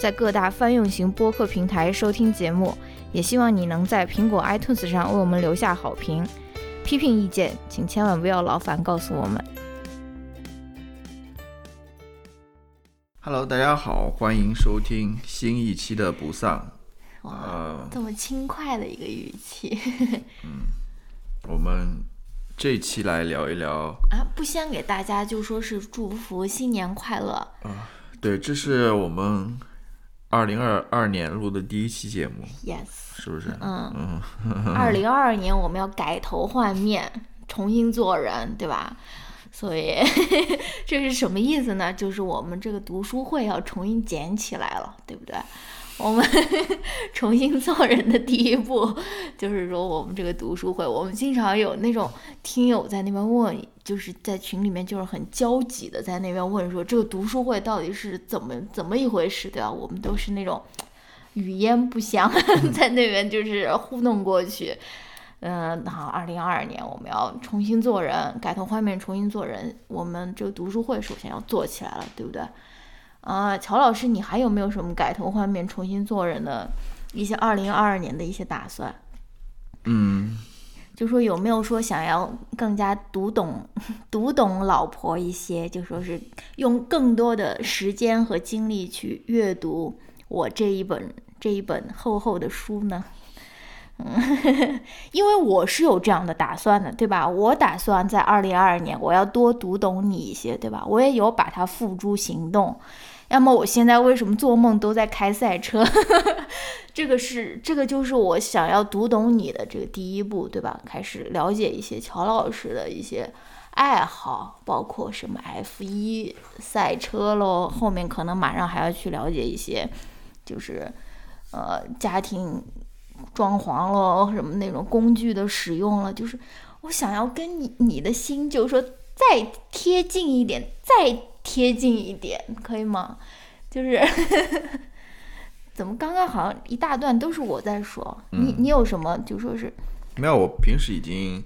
[0.00, 2.74] 在各大泛用型播客平台收听节目。
[3.12, 6.26] 也希望你能在苹果 iTunes 上为我们留下好评。
[6.82, 9.44] 批评意见，请千万不要劳烦告诉我们。
[13.20, 16.72] Hello，大家好，欢迎收听新一期的不丧。
[17.22, 19.78] 哇，呃，这么轻快的一个语气
[20.42, 20.62] 嗯
[21.46, 22.02] 我们
[22.56, 24.24] 这期来聊一聊，啊！
[24.34, 27.90] 不先给大家就说是祝福新年快乐啊。
[28.20, 29.58] 对，这是我们
[30.30, 33.50] 二零二二年录的第一期节目，Yes，是不是？
[33.60, 34.20] 嗯，
[34.76, 37.10] 二零二二年我们要改头换面，
[37.48, 38.96] 重新做人，对吧？
[39.50, 39.96] 所以
[40.86, 41.92] 这是什么意思呢？
[41.92, 45.34] 就是我们这个读书会要重新捡起来了，对不对？
[45.98, 46.24] 我们
[47.12, 48.88] 重新做人的第一步，
[49.36, 52.08] 就是说我们这个读书会，我们经常有那种
[52.44, 59.70] 听友在那边问，就是在群里面就是很焦急的在那边问说，这个读书会到底是怎么怎么一回事，对吧？
[59.70, 60.62] 我们都是那种
[61.34, 62.30] 语焉不详，
[62.72, 64.76] 在那边就是糊弄过去。
[65.40, 69.74] 嗯，好，二零二二年我们要重新做人，改头换面，重新做人。
[69.88, 72.42] 我们这个读书会首先要做起来了，对不对？
[73.22, 76.70] 啊，乔老师，你还有没有什么改头换面、重新做人的
[77.14, 78.94] 一些二零二二年的一些打算？
[79.84, 80.36] 嗯，
[81.00, 83.66] 就说有没有说想要更加读懂
[84.10, 86.20] 读懂老婆一些，就说是
[86.56, 89.98] 用更多的时间和精力去阅读
[90.28, 91.10] 我这一本
[91.40, 93.02] 这一本厚厚的书呢？
[93.96, 94.78] 嗯，
[95.12, 97.26] 因为我是有这样的打算的，对吧？
[97.26, 100.84] 我打算在二零二二年我要多读懂你一些，对吧？
[100.86, 102.78] 我也有把它付诸行动。
[103.30, 105.84] 要么我现在为什么做梦都在开赛车？
[106.92, 110.80] 这个是这个就是我想要读懂你的这个第一步，对吧？
[110.84, 113.32] 开始了解一些乔老师的一些
[113.70, 119.88] 爱好，包括什么 F 一赛车喽，后面可能马上还要去了解一些，
[120.44, 120.92] 就是
[121.52, 122.60] 呃家庭
[123.32, 126.36] 装潢喽，什么那种工具的使用了，就是
[126.80, 133.16] 我想要跟你你的心，就是说再贴近一点，再贴近一点，可以吗？
[133.70, 134.00] 就是
[135.72, 139.72] 怎么刚刚好像一大段都是我在说，你你有什么就说是
[140.16, 141.42] 没有，我平时已经，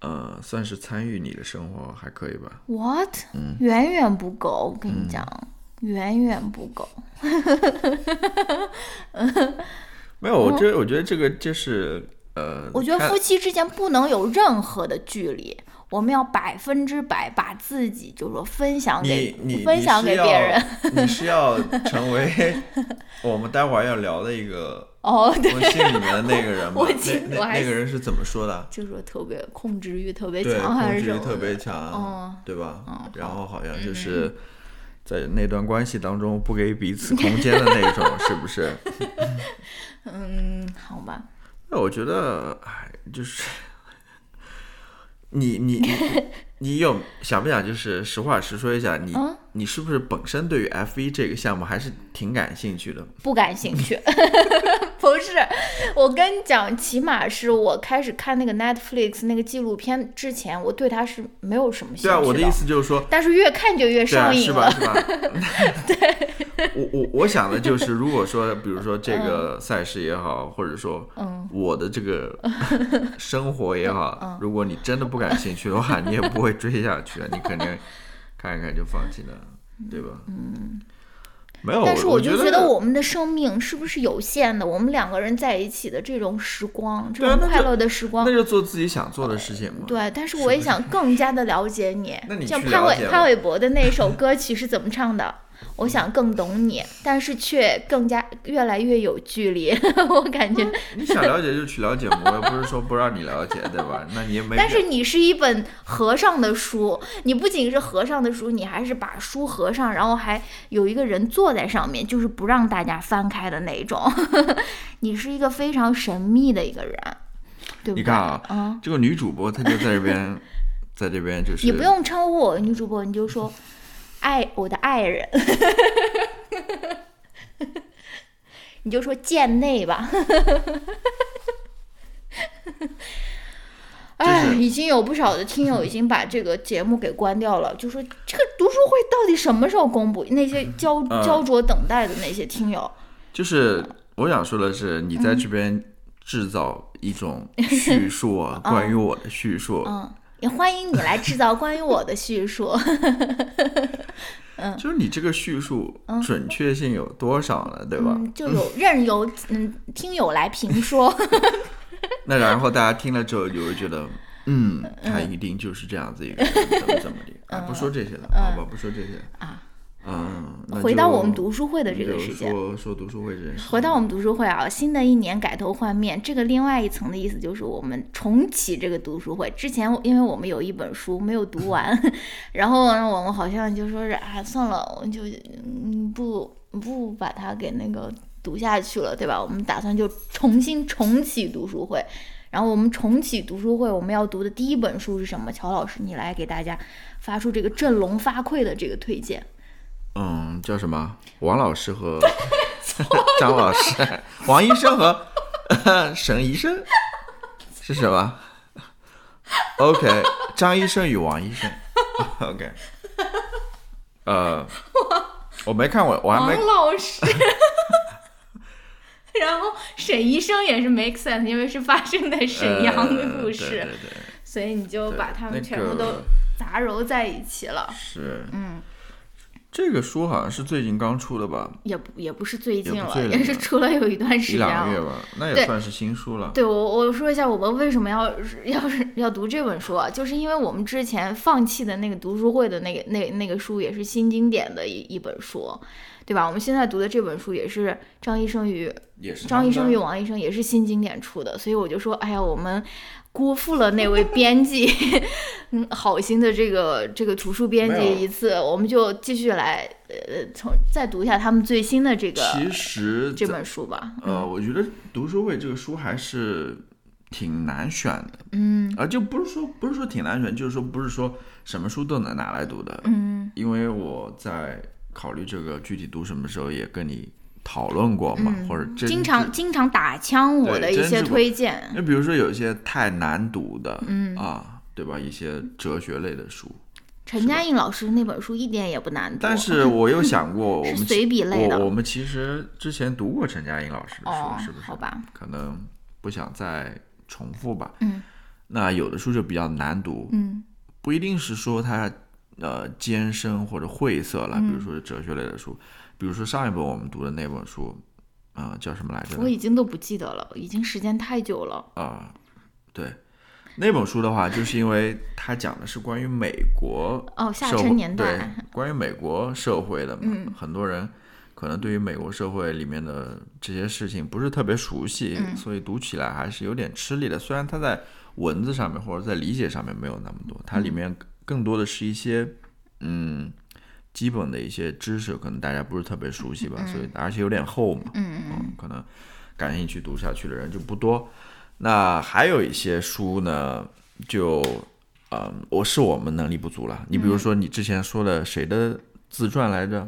[0.00, 3.14] 呃，算是参与你的生活，还可以吧？what？、
[3.60, 5.24] 远远不够，我跟你讲，
[5.80, 6.88] 远远不够。
[10.18, 15.56] 没有，我这我觉得这个就是，呃，嗯我觉得夫妻之间不能有任何的距离，
[15.90, 20.64] 我们要百分之百把自己就是说分享给你你分享给别人。
[20.94, 22.54] 你是要，成为
[23.22, 26.74] 我们待会儿要聊的一个哦，对，微信里面的那个人吗？
[26.80, 28.66] 我那那那个人是怎么说的？
[28.70, 31.24] 就是说特别控制欲特别，强，还是什么的？
[31.24, 32.84] 特别强，哦对吧？
[32.86, 34.32] 嗯然后好像就是
[35.04, 38.70] 在那段关系当中不给彼此空间的那种，是不是？
[40.06, 41.20] 嗯，好吧。
[41.68, 43.42] 那我觉得，哎，就是
[45.30, 45.94] 你你你
[46.58, 53.04] 你有想不想就是实话实说一下，你、嗯你是不是本身对于 F 一这个项目还是挺感兴趣的？
[53.20, 54.86] 不感兴趣，不
[55.20, 55.32] 是，
[55.94, 64.46] 我跟你讲，起码是我开始看那个 Netflix 那个纪录片之前，我对他是没有什么兴趣对啊，我的意思就是说，但是越看就越上瘾了。
[64.46, 64.70] 是吧？
[64.70, 64.94] 是吧？
[65.86, 66.28] 对，
[66.74, 72.38] 我我我想的就是，如果说，比如说这个赛事也好，或者说嗯我的这个
[73.18, 77.68] 生活也嗯好，如果你真的不感兴趣的话，你也不会追下去，你肯定
[78.38, 79.34] 看一看就放弃了，
[79.90, 80.08] 对吧？
[80.28, 80.80] 嗯，
[81.62, 84.66] 没有，但是我就觉觉得我们的生命是不是有限的？
[84.66, 89.84] 我们两个人在一起的这种时光，这种快乐的时光那，就做自己想做的事情嘛。
[89.86, 92.18] 对，但是我也想更加的了解你。
[92.28, 95.34] 那你像潘玮潘玮柏的那首歌曲是怎么唱的？
[95.76, 99.70] 我想更懂你，但是却更加越来越有距离。
[100.10, 104.06] 我感觉，你想了解就去了解嘛，我又不是说不让你了解，对吧？
[104.14, 104.56] 那你也没。
[104.56, 114.00] 但是你是一本合上的书，你不仅是合上的书，你还是把书合上，然后还有一个人坐在上面，就是不让大家翻开的那种。
[115.00, 116.94] 你是一个非常神秘的一个人，
[117.82, 117.94] 对不对？
[117.94, 120.36] 你看啊嗯，这个女主播她就在这边，
[120.94, 123.50] 在这边就是你不用称呼我女主播，你就说
[124.20, 125.28] 爱我的爱人。
[128.84, 130.08] 你就说贱内吧。
[134.16, 140.24] 哎，已经有不少的听友已经把这个节目给关掉了，就说这个读书会到底什么时候公布？
[140.30, 142.90] 那些焦焦灼等待的那些听友，
[143.32, 143.82] 就是
[144.16, 145.82] 我想说的是，你在这边
[146.22, 149.84] 制造一种叙述啊，关于我的叙述。
[149.86, 152.70] 嗯，也欢迎你来制造关于我的叙述。
[154.56, 157.86] 嗯，就是你这个叙述准确性有多少呢？
[157.88, 158.20] 对吧？
[158.34, 161.14] 就 有任由嗯听友来评说。
[162.26, 164.06] 那然后大家听了之后就会觉得，
[164.46, 167.60] 嗯，他一定就是这样子一个人，怎么怎么的啊？
[167.66, 169.62] 不说这些了，好吧，不说这些啊。
[170.06, 173.68] 嗯，回到我们读书会的这个时间，说说读书会这件事。
[173.68, 179.52] 回到我们读书会啊，新的一年改头换面，这个另外一层的意思就是我们重启这个读书会。
[179.56, 182.00] 之前因为我们有一本书没有读完，
[182.52, 185.22] 然后呢，我们好像就说是啊，算了，我们就
[185.64, 188.12] 嗯不不把它给那个。
[188.42, 189.38] 读下去了，对吧？
[189.38, 192.02] 我们打算就重新重启读书会，
[192.48, 195.52] 然后我们重启读书会，我们要读的第一本书是什么？
[195.52, 196.78] 乔老师，你来给大家
[197.18, 199.44] 发出这个振聋发聩的这个推荐。
[200.14, 201.16] 嗯，叫什么？
[201.40, 202.20] 王老师和
[203.38, 205.26] 张老师，王医生和
[206.14, 206.82] 沈医生
[207.80, 208.38] 是什么
[209.78, 210.22] ？OK，
[210.54, 211.70] 张医生与王医生。
[212.40, 212.70] OK，
[214.24, 214.66] 呃，
[215.64, 216.56] 我没看过，我还没。
[216.56, 217.24] 王老师。
[219.40, 223.88] 然后沈医生也是 make sense，因为是发生在沈阳的故事，
[224.44, 226.04] 所以你就把他们全部都
[226.58, 227.88] 杂糅在一起了。
[227.96, 228.82] 是，嗯，
[229.72, 231.70] 这个书好像是最近刚出的吧？
[231.84, 236.50] 也不也不是最近了，也是出了有一段时间了，一两个月吧，那也算是新书了。
[236.52, 238.28] 对，我我说一下我们为什么要
[238.64, 240.10] 要是要读这本书啊？
[240.10, 245.70] 就是因为我们之前放弃的那个读书会的那个那那个书也是新经典的一一本书。
[246.30, 246.46] 对吧？
[246.46, 248.88] 我们现在读的这本书也是张医生与
[249.48, 251.58] 张医生与王医生，也是新经典出的。
[251.58, 252.80] 所以我就说，哎呀，我们
[253.32, 254.88] 辜负了那位编辑，
[255.72, 264.12] 嗯，好心的这个这个图书编辑一次，我们就继续来，呃，从再读一下他们最新的这个，其实这本书吧。
[264.22, 266.76] 呃，我觉得读书会这个书还是
[267.30, 271.34] 挺难选的，嗯，啊，就不是说不是说挺难选，就是说不是说
[271.64, 274.80] 什么书都能拿来读的，嗯，因为我在。
[275.20, 277.30] 考虑这个具体读什么时候也跟你
[277.62, 281.90] 讨论过嘛，或者经常经常打枪我的一些推荐。
[281.94, 285.18] 那比如说有一些太难读的，嗯啊，对吧？
[285.18, 286.74] 一些哲学类的书，
[287.26, 289.40] 陈嘉映老师那本书一点也不难读。
[289.42, 294.86] 但是我又想过， 我们随笔类的，我们其实之前读过陈嘉映老师的书，是不是？
[294.86, 295.78] 好吧，可能
[296.22, 297.92] 不想再重复吧。
[298.00, 298.22] 嗯，
[298.68, 300.64] 那有的书就比较难读，嗯，
[301.02, 302.10] 不一定是说它。
[302.60, 305.74] 呃，艰深或者晦涩了，比如说哲学类的书，
[306.18, 307.98] 比如说上一本我们读的那本书，
[308.52, 309.38] 啊，叫什么来着？
[309.40, 311.82] 我已经都不记得了，已经时间太久了。
[311.94, 312.34] 啊，
[312.92, 313.10] 对，
[313.76, 320.22] 那本书的话，就是因为它讲的是关于美国哦，下沉年代，关于美国社会的嘛，
[320.54, 321.08] 很多人
[321.54, 327.38] 可能对于美国社会里面的这些事情不是特别熟悉，所以读起来还是有点吃力的。
[327.38, 327.98] 虽然它在
[328.34, 331.16] 文字上面或者在理解上面没有那么多，它里面。
[331.50, 332.48] 更多的是一些，
[333.00, 333.52] 嗯，
[334.14, 339.04] 基本的一些知识，可能大家不是特别熟悉吧，所以而且有点厚嘛，嗯嗯，可能
[339.56, 341.28] 感兴趣读下去的人就不多。
[341.78, 343.84] 那还有一些书呢，
[344.28, 344.62] 就，
[345.32, 347.04] 嗯，我是我们能力不足了。
[347.08, 350.06] 你比如说你之前说的谁的自传来着？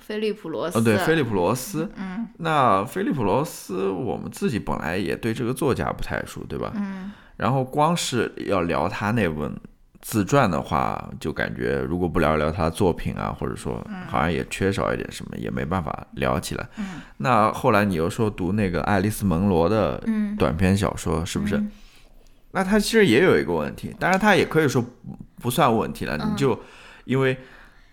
[0.00, 0.78] 菲利普罗斯。
[0.78, 1.90] 哦，对，菲利普罗斯。
[1.96, 2.26] 嗯。
[2.38, 6.72] 那菲利普罗斯，我们自己本来也对这个作家不太熟，对吧？
[6.76, 7.12] 嗯。
[7.36, 9.54] 然后光是要聊他那本。
[10.00, 16.68] 自传的话，就感觉如果不聊一聊他作品啊，或者说好像也缺少一点什么，也没办法聊起来。
[17.16, 20.02] 那后来你又说读那个爱丽丝·蒙罗的
[20.38, 21.62] 短篇小说，是不是？
[22.52, 24.84] 那他其实也有一个问题，当然他也可以说
[25.42, 26.16] 不算问题了。
[26.16, 26.58] 你就
[27.04, 27.36] 因为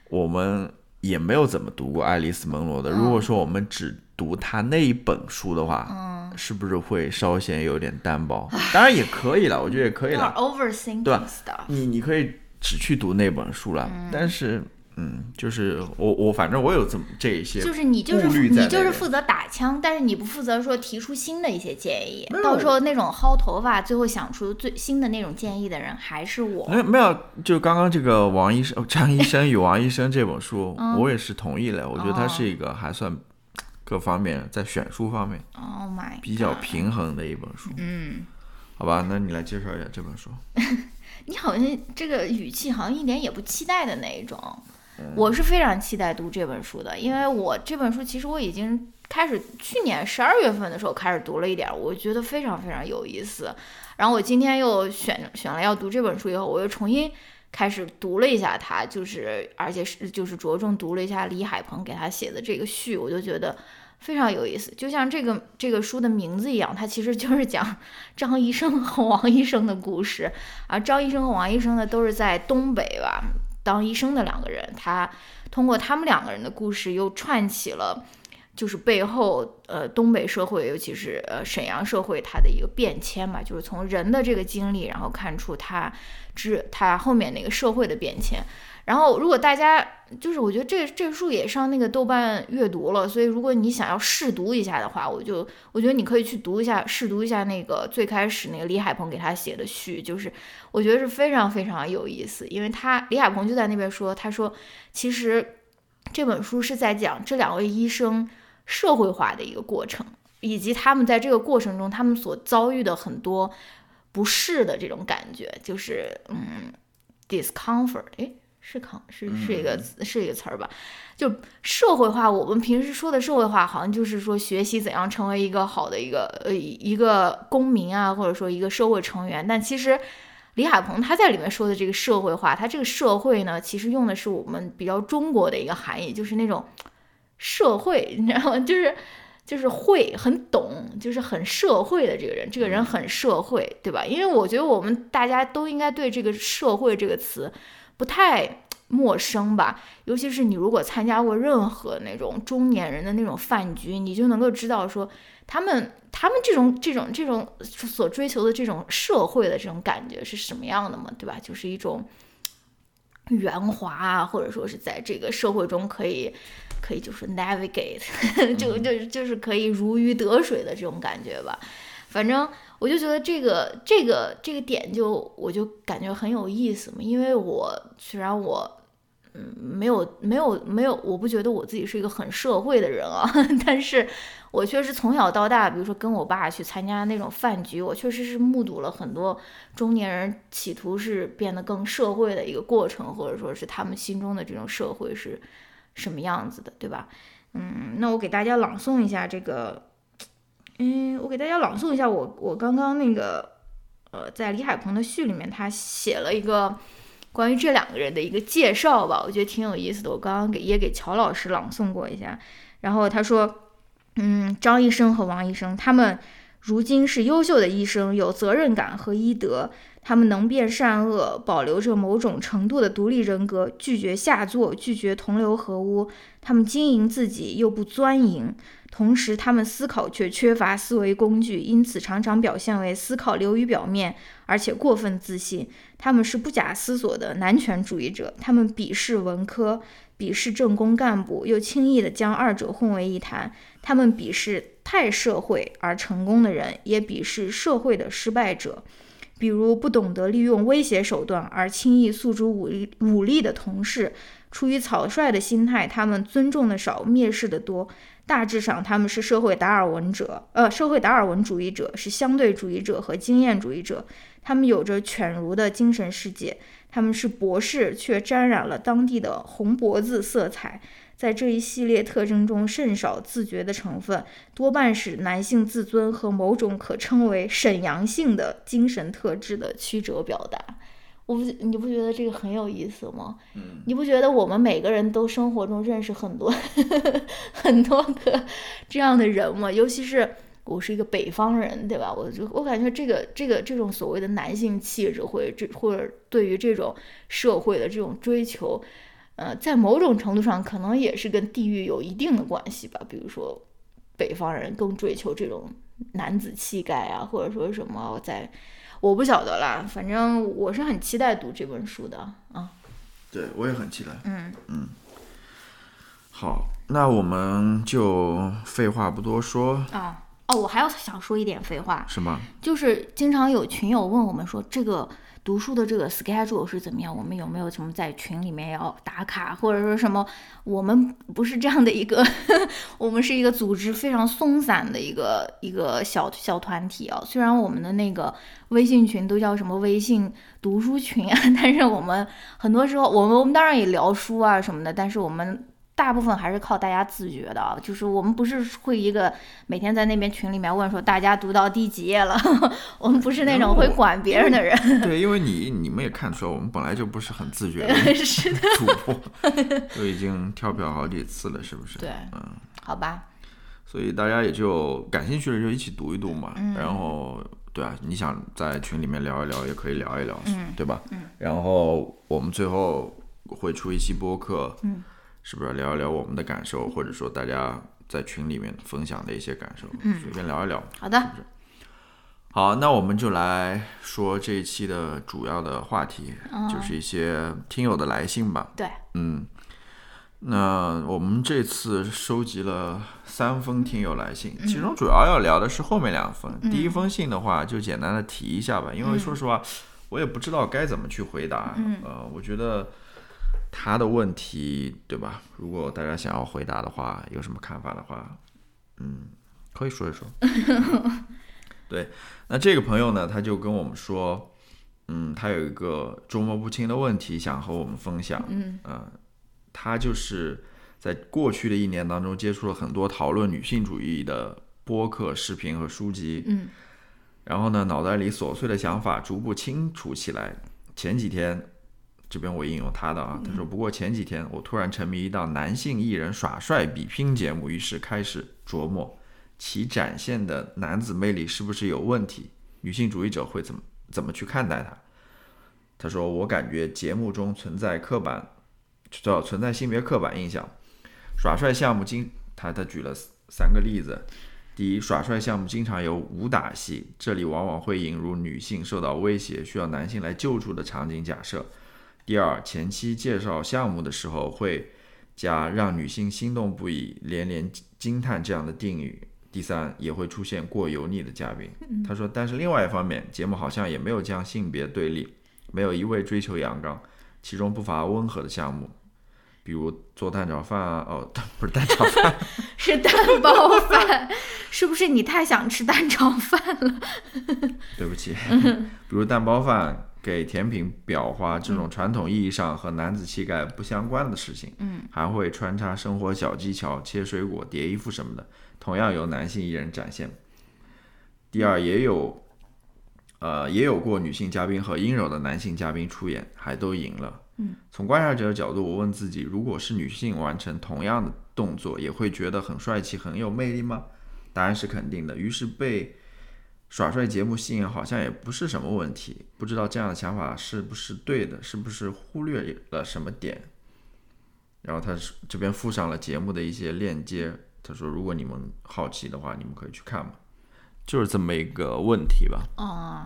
[0.09, 8.49] 我们也没有怎么读过爱丽丝·蒙罗的，如果说我们只读他那一本书的话，是不是会稍显有点单薄？
[8.73, 10.33] 当然也可以了，我觉得也可以了。
[10.35, 11.25] overthinking 对吧？
[11.67, 14.63] 你你可以只去读那本书了，但是。
[14.95, 22.27] 嗯，就是我我反正我有这么这一些，就是你就是你就是负责打枪，但是你不负责说提出新的一些建议。
[22.43, 26.67] 到时候那种薅头发，最后想出最新的那种建议的人还是我。
[26.67, 31.89] 没有没有，就刚刚这个王医生、张医生与王医生这本书， 我也是同意了。
[31.89, 33.17] 我觉得它是一个还算
[33.93, 37.69] 各方面在选书方面，Oh my，比较平衡的一本书。
[37.77, 38.25] 嗯，
[38.75, 40.31] 好吧，那你来介绍一下这本书。
[41.25, 44.35] 你好像这个语气好像一点也不期待的那一种。
[45.15, 53.55] 我是非常期待读这本书的，因为我这本书其实我已经开始去年十二月份的时候开始读了一点，我觉得非常非常有意思。
[53.97, 57.11] 然后我今天又选选了要读这本书以后，我又重新
[57.51, 63.55] 开始读了一下它，就是而且是就是着重读了一下李海鹏给他写的这个序，我就觉得
[64.03, 64.71] 非常有意思。
[64.75, 67.77] 就像这个这个书的名字一样，它其实就是讲
[68.17, 70.31] 张医生和王医生的故事
[70.67, 70.77] 啊。
[70.77, 73.23] 张医生和王医生呢都是在东北吧
[73.63, 75.09] 当医生的两个人，他
[75.49, 78.05] 通过他们两个人的故事又串起了。
[78.55, 85.91] 就是背后，呃，东北社会，尤其是呃沈阳社会，它的一个变迁嘛，就是从人的这个经历，然后看出它，
[86.35, 88.45] 之它后面那个社会的变迁。
[88.85, 89.85] 然后，如果大家
[90.19, 100.31] 就是我觉得这这书也上那个豆瓣阅读了，所以如果你想要试读一下的话，我就我觉得你可以去读一下，试读一下那个最开始那个李海鹏给他写的序，就是
[100.71, 104.53] 我觉得是非常非常有意思，因为他李海鹏就在那边说，他说
[104.91, 105.55] 其实
[106.11, 108.29] 这本书是在讲这两位医生。
[108.65, 110.05] 社会化的一个过程，
[110.39, 113.51] 以及他们在这个过程中，他们所遭遇的很多
[114.13, 116.71] 不适的这种感觉，就是嗯
[117.27, 118.31] ，discomfort，哎，
[118.65, 120.69] 是康是是一个是一个词儿吧？
[121.17, 121.29] 就
[121.61, 129.45] 社会化，我们平时说的社会化，好像就是说学习怎样成为一个好的一个呃一个公民啊，或者说一个社会成员。
[129.45, 129.99] 但其实
[130.53, 136.65] 李海鹏他在里面说的这个社会化，他这个社会呢，其实用的是我们比较中国的一个含义，就是那种。
[137.45, 138.59] 社会， 你知道吗？
[138.59, 138.95] 就是
[139.45, 144.05] 就是会很懂，就是很社会的这个人，这个人很社会，对吧？
[144.05, 147.51] 因为我觉得我们大家都应该对这个“社会”这个词
[147.97, 149.81] 不太陌生吧。
[150.05, 155.09] 尤其是你如果参加过任何那种中年人的那种饭局，你就能够知道说
[155.47, 161.37] 他们他们这种这种这种所追求的这种社会的这种感觉是什么样的嘛，对吧？
[161.41, 162.03] 就是一种
[163.29, 166.33] 圆滑啊，或者说是在这个社会中可以。
[166.85, 168.01] 可以就是 navigate，
[168.59, 171.57] 就就就是可以如鱼得水的这种感觉吧。
[172.09, 172.45] 反正
[172.83, 176.97] 我就觉得这个这个这个点就我就感觉很有意思嘛。
[176.99, 178.69] 因为我虽然我
[179.33, 183.23] 嗯没有没有没有，我不觉得我自己是一个很社会的人啊，
[183.65, 184.05] 但是
[184.51, 189.39] 我确实从小到大，比如说跟我爸去参加那种饭局，我确实是目睹了很多
[189.73, 195.39] 中年人企图是变得更社会的一个过程，或者说是他们心中的这种社会是。
[195.95, 197.07] 什么样子的，对吧？
[197.53, 199.79] 嗯，那我给大家朗诵一下这个，
[200.79, 203.47] 嗯，我给大家朗诵一下我我刚刚那个，
[204.11, 206.75] 呃，在李海鹏的序里面，他写了一个
[207.31, 210.09] 关于这两个人的一个介绍吧，我觉得挺有意思的。
[210.09, 212.37] 我刚刚给也给乔老师朗诵过一下，
[212.81, 213.55] 然后他说，
[214.15, 216.17] 嗯，张医生和王医生，他们
[216.59, 219.69] 如今是优秀的医生，有责任感和医德。
[220.05, 226.11] 他们能辨善恶，保留着某种程度的独立人格，拒绝下作，拒绝同流合污。
[226.41, 228.53] 他们经营自己又不钻营，
[228.95, 234.13] 同时他们思考却缺乏思维工具，因此常常表现为思考流于表面，
[234.45, 235.67] 而且过分自信。
[235.97, 239.81] 他们是不假思索的男权主义者，他们鄙视文科，
[240.19, 243.51] 鄙视政工干部，又轻易地将二者混为一谈。
[243.81, 248.83] 他们鄙视太社会而成功的人，也鄙视社会的失败者。
[249.39, 254.13] 比如不懂得利用威胁手段而轻易诉诸武力武力的同事，
[254.51, 257.87] 出于草率的心态，他们尊重的少，蔑视的多。
[258.25, 264.05] 大致上，他们是社会达尔文者，呃，社会达尔文主义者，是相对主义者和经验主义者。
[264.41, 266.57] 他们有着犬儒的精神世界，
[266.89, 270.81] 他们是博士，却沾染了当地的红脖子色彩。
[271.15, 280.59] 在这一系列特征中，甚少自觉的成分，多半是男性自尊和某种可称为沈阳性的精神特质的曲折表达。
[281.25, 283.37] 我不，你不觉得这个很有意思吗？
[283.55, 286.53] 嗯，你不觉得我们每个人都生活中认识很多
[287.53, 288.43] 很多个
[288.89, 289.71] 这样的人吗？
[289.71, 292.13] 尤其是我是一个北方人，对吧？
[292.13, 296.93] 我就我感觉这个这个这种所谓的男性气质，或者这或者对于这种
[297.29, 298.81] 社会的这种追求。
[299.35, 303.01] 呃，在某种程度上，可能也是跟地域有一定的关系吧。
[303.09, 303.59] 比如说，
[304.15, 305.67] 北方人更追求这种
[306.11, 308.51] 男子气概啊，或者说什么，在
[309.03, 309.85] 我不晓得啦。
[309.85, 312.17] 反正我是很期待读这本书的
[312.53, 312.69] 啊。
[313.29, 314.11] 对，我也很期待。
[314.23, 314.87] 嗯嗯。
[316.31, 320.23] 好，那我们就废话不多说啊。
[320.47, 322.05] 哦，我还要想说一点废话。
[322.07, 322.39] 什么？
[322.61, 325.09] 就是经常有群友问我们说这个。
[325.43, 327.15] 读书的这个 schedule 是怎么样？
[327.15, 330.25] 我们有没有什么在群里面要打卡，或者说什么？
[330.63, 332.25] 我们不是这样的一个，
[332.97, 337.21] 我们是一个组织非常松散的一个一个小小团体啊。
[337.25, 338.33] 虽然我们的那个
[338.69, 340.31] 微信群都叫什么微信
[340.61, 342.25] 读书群啊， 但是我们
[342.57, 349.31] 很多时候，我们我们当然也聊书啊什么的，但是我们大部分还是靠大家自觉的啊，就是我们不是会一个
[349.67, 352.35] 每天在那边群里面问说大家读到第几页了，
[352.99, 354.75] 我们不是那种会管别人的人。
[355.01, 359.13] 对，因为你你们也看出来，我们本来就不是很自觉的是的，主播，
[359.95, 361.99] 都已经跳票好几次了，是不是？
[361.99, 362.41] 对，嗯，
[362.83, 363.25] 好吧，
[363.85, 367.39] 所以大家也就感兴趣的就一起读一读嘛，嗯然后
[367.71, 371.01] 对啊，你想在群里面聊一聊也可以聊一聊，嗯对吧？
[371.11, 373.15] 嗯然后我们最后
[373.47, 375.03] 会出一期播客，嗯，
[375.43, 380.81] 是不是聊一聊我们的感受，或者说大家在群里面分享的一些感受，嗯随便聊一聊。
[380.99, 381.21] 好的，
[382.51, 388.71] 好，那我们就来说这一期的主要的话题，嗯就是一些听友的来信吧。
[388.75, 389.45] 对，嗯，
[390.39, 396.59] 那我们这次收集了三封听友来信，其中主要要聊的是后面两封。
[396.69, 399.61] 第一封信的话，就简单的提一下吧，因为说实话，
[400.09, 401.75] 我也不知道该怎么去回答。
[402.03, 402.87] 呃，我觉得
[403.75, 405.41] 他的问题，对吧？
[405.57, 408.37] 如果大家想要回答的话，有什么看法的话，
[408.97, 409.29] 嗯，
[409.73, 410.27] 可以说一说。
[411.89, 412.09] 对，
[412.47, 414.53] 那这个朋友呢，他就跟我们说，
[415.07, 418.45] 嗯，他有一个捉摸不清的问题，想和我们分享。
[418.47, 419.11] 嗯呃，
[419.73, 420.63] 他就是
[420.99, 426.69] 在过去的一年当中接触了很多讨论女性主义的播客、视频和书籍，嗯
[427.45, 430.55] 然后呢，脑袋里琐碎的想法逐步清楚起来。
[430.95, 431.72] 前几天，
[432.33, 439.19] 这边我引用他的啊，他说：“不过前几天我突然沉迷一档男性艺人耍帅比拼节目，于是开始琢磨
[439.59, 442.49] 其展现的男子魅力是不是有问题，
[442.81, 444.97] 女性主义者会怎么怎么去看待他。”
[445.99, 448.49] 他说：“我感觉节目中存在刻板，
[449.11, 450.67] 叫存在性别刻板印象，
[451.37, 453.13] 耍帅项目经他他举了
[453.49, 454.25] 三个例子。”
[454.75, 461.63] 第一，耍帅项目经常有武打戏，这里往往会引入女性受到威胁需要男性来救助的场景假设。
[462.25, 464.91] 第二，前期介绍项目的时候会
[465.35, 469.27] 加让女性心动不已、连连惊叹这样的定语。
[469.51, 471.69] 第三，也会出现过油腻的嘉宾。
[472.07, 475.31] 他说，但是另外一方面，节目好像也没有将性别对立，
[475.71, 476.99] 没有一味追求阳刚，
[477.43, 478.89] 其中不乏温和的项目，
[479.61, 482.35] 比如做蛋炒饭啊，哦， 不是蛋炒饭，
[482.77, 484.27] 是蛋包饭，
[484.71, 486.99] 是不是你太想吃蛋炒饭了？
[487.95, 488.33] 对不起，
[489.07, 498.47] 比如蛋包饭、给甜品裱花这种传统意义上和男子气概不相关的事情，嗯，还会穿插生活小技巧，切水果、叠衣服什么的，
[498.79, 500.31] 同样由男性艺人展现。
[501.51, 502.41] 第二，也有，
[503.39, 507.41] 呃，也有过女性嘉宾和阴柔的男性嘉宾出演，还都赢了。
[507.57, 514.05] 嗯，从观察者的角度，我问自己，如果是女性完成同样的动作，也会觉得很帅气、很有魅力吗？
[514.53, 515.35] 答案是肯定的。
[515.35, 516.15] 于是被
[516.93, 519.47] 耍帅节目吸引，好像也不是什么问题。
[519.57, 523.59] 不知道这样的想法是不是对的，是不是忽略了什么点？
[524.83, 527.51] 然后他是这边附上了节目的一些链接，
[527.81, 530.33] 他说如果你们好奇的话，你们可以去看嘛。
[531.07, 532.63] 就是这么一个问题吧。
[532.77, 532.85] 哦，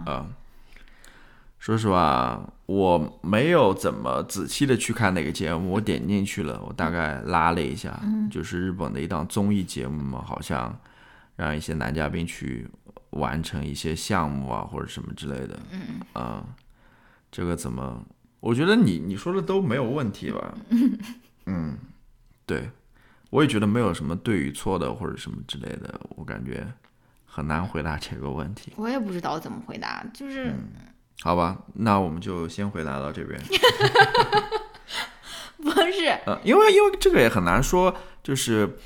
[0.09, 0.25] 啊、
[1.59, 8.01] 说实话，我没有怎么仔细的去看那个节目，我点进去了，我大概拉了一下，
[8.31, 10.79] 就是日本的一档综艺节目嘛，好像
[11.35, 12.65] 让一些男嘉宾去
[13.11, 15.57] 完成一些项目啊，或者什么之类的。
[15.71, 16.43] 嗯啊、
[17.31, 18.03] 这个怎么？
[18.39, 20.53] 我觉得你你说的都没有问题吧？
[21.47, 21.77] 嗯，
[22.45, 22.69] 对，
[23.31, 26.65] 我也觉得没有什么对与错的或者什么之类的，我感觉
[27.25, 28.71] 很难回答这个问题。
[28.75, 30.53] 我也不知道怎么回答，就是、
[31.21, 33.41] 好吧，那我们就先回答到这边。
[35.57, 38.77] 不是呃，因为因为这个也很难说，就是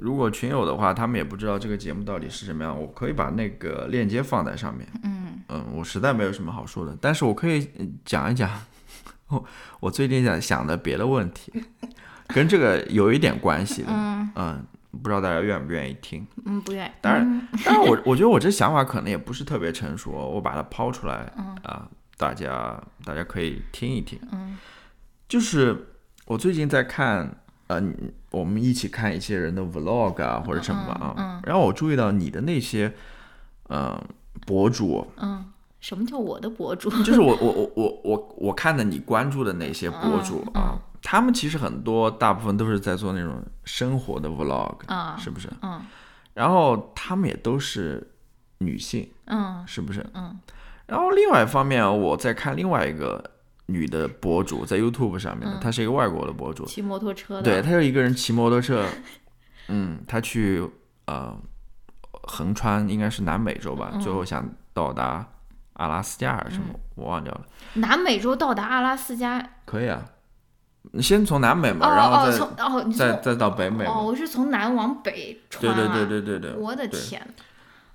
[0.00, 4.86] 如果群友的话，他们也不知道这个节目到底是什么样，我可以把那个链接放在上面。
[5.02, 8.50] 嗯嗯，我实在没有什么好说的，但是我可以呃讲一讲
[9.28, 9.44] 我
[9.80, 11.52] 我最近在想的别的问题，
[12.28, 13.88] 跟这个有一点关系的。
[13.90, 14.64] 嗯嗯，
[15.02, 16.26] 不知道大家愿不愿意听？
[16.46, 16.90] 嗯，不愿意。
[17.00, 21.32] 当然，当然我我觉得我这想法可能也不是特别成熟，我把它抛出来
[21.62, 24.18] 啊、大家大家可以听一听。
[24.32, 24.56] 嗯
[25.28, 25.86] 就是
[26.26, 27.36] 我最近在看，
[27.70, 27.80] 呃，
[28.32, 32.92] 我们一起看一些人的 vlog 啊或者什么啊，嗯然后我注意到你的那些，
[33.68, 33.96] 呃，
[34.44, 35.44] 博主，嗯，
[35.80, 36.90] 什么叫我的博主？
[37.04, 45.48] 就是我 我我我我我看的你关注的那些博主嗯啊，他们其实很多大部分都是在做那种生活的 vlog，、啊是不是？
[45.62, 45.80] 嗯
[46.34, 48.10] 然后他们也都是
[48.58, 50.04] 女性，嗯是不是？
[50.14, 50.36] 嗯
[50.86, 53.22] 然后另外一方面，我在看另外一个
[53.70, 57.42] 女的博主，在 YouTube 上面的，她是一个外国的博主，骑摩托车的。
[57.42, 58.84] 对，她就一个人骑摩托车，
[59.68, 60.62] 嗯，她去
[61.06, 61.36] 呃
[62.24, 65.26] 横穿应该是南美洲吧，最后想到达
[65.74, 67.40] 阿拉斯加还是什么，我忘掉了。
[67.74, 70.04] 南美洲到达阿拉斯加，可以啊，
[70.92, 73.84] 你先从南美嘛，哦然后哦，再、从哦，再再到北美。
[73.84, 75.92] 哦，我是从南往北穿对啊。
[75.94, 76.60] 对对对对对。
[76.60, 77.22] 我的天！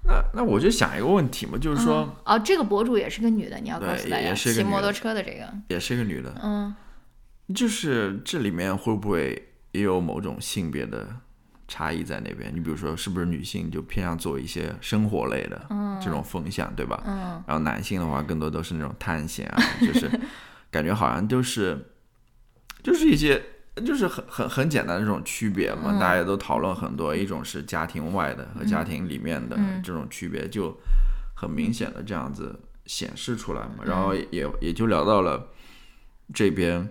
[0.08, 6.74] 那那我就想一个问题嘛，就是说、嗯哦，这个博主也是个女的，你要告对诉大家，也是个骑摩托车的这个，也是一个女的，嗯，
[7.54, 11.08] 就是这里面会不会也有某种性别的
[11.68, 12.52] 差异在那边？
[12.54, 15.68] 你比如说，是不是女性就偏向做一些生活类的
[16.02, 17.02] 这种风向，对吧？
[17.06, 20.10] 嗯，然后男性的话，更多都是那种探险啊，就是
[20.70, 21.90] 感觉好像都是，
[22.84, 23.44] 就是一些。
[23.84, 26.00] 就是很很很简单的这种区别嘛，嗯。
[26.00, 29.84] 大家都讨论很多，一种是家庭外的和家庭里面的嗯。
[29.84, 30.74] 这种区别，就
[31.36, 33.80] 很明显的这样子显示出来嘛。
[33.80, 33.88] 嗯。
[33.90, 35.50] 然后也也就聊到了
[36.34, 36.88] 这边，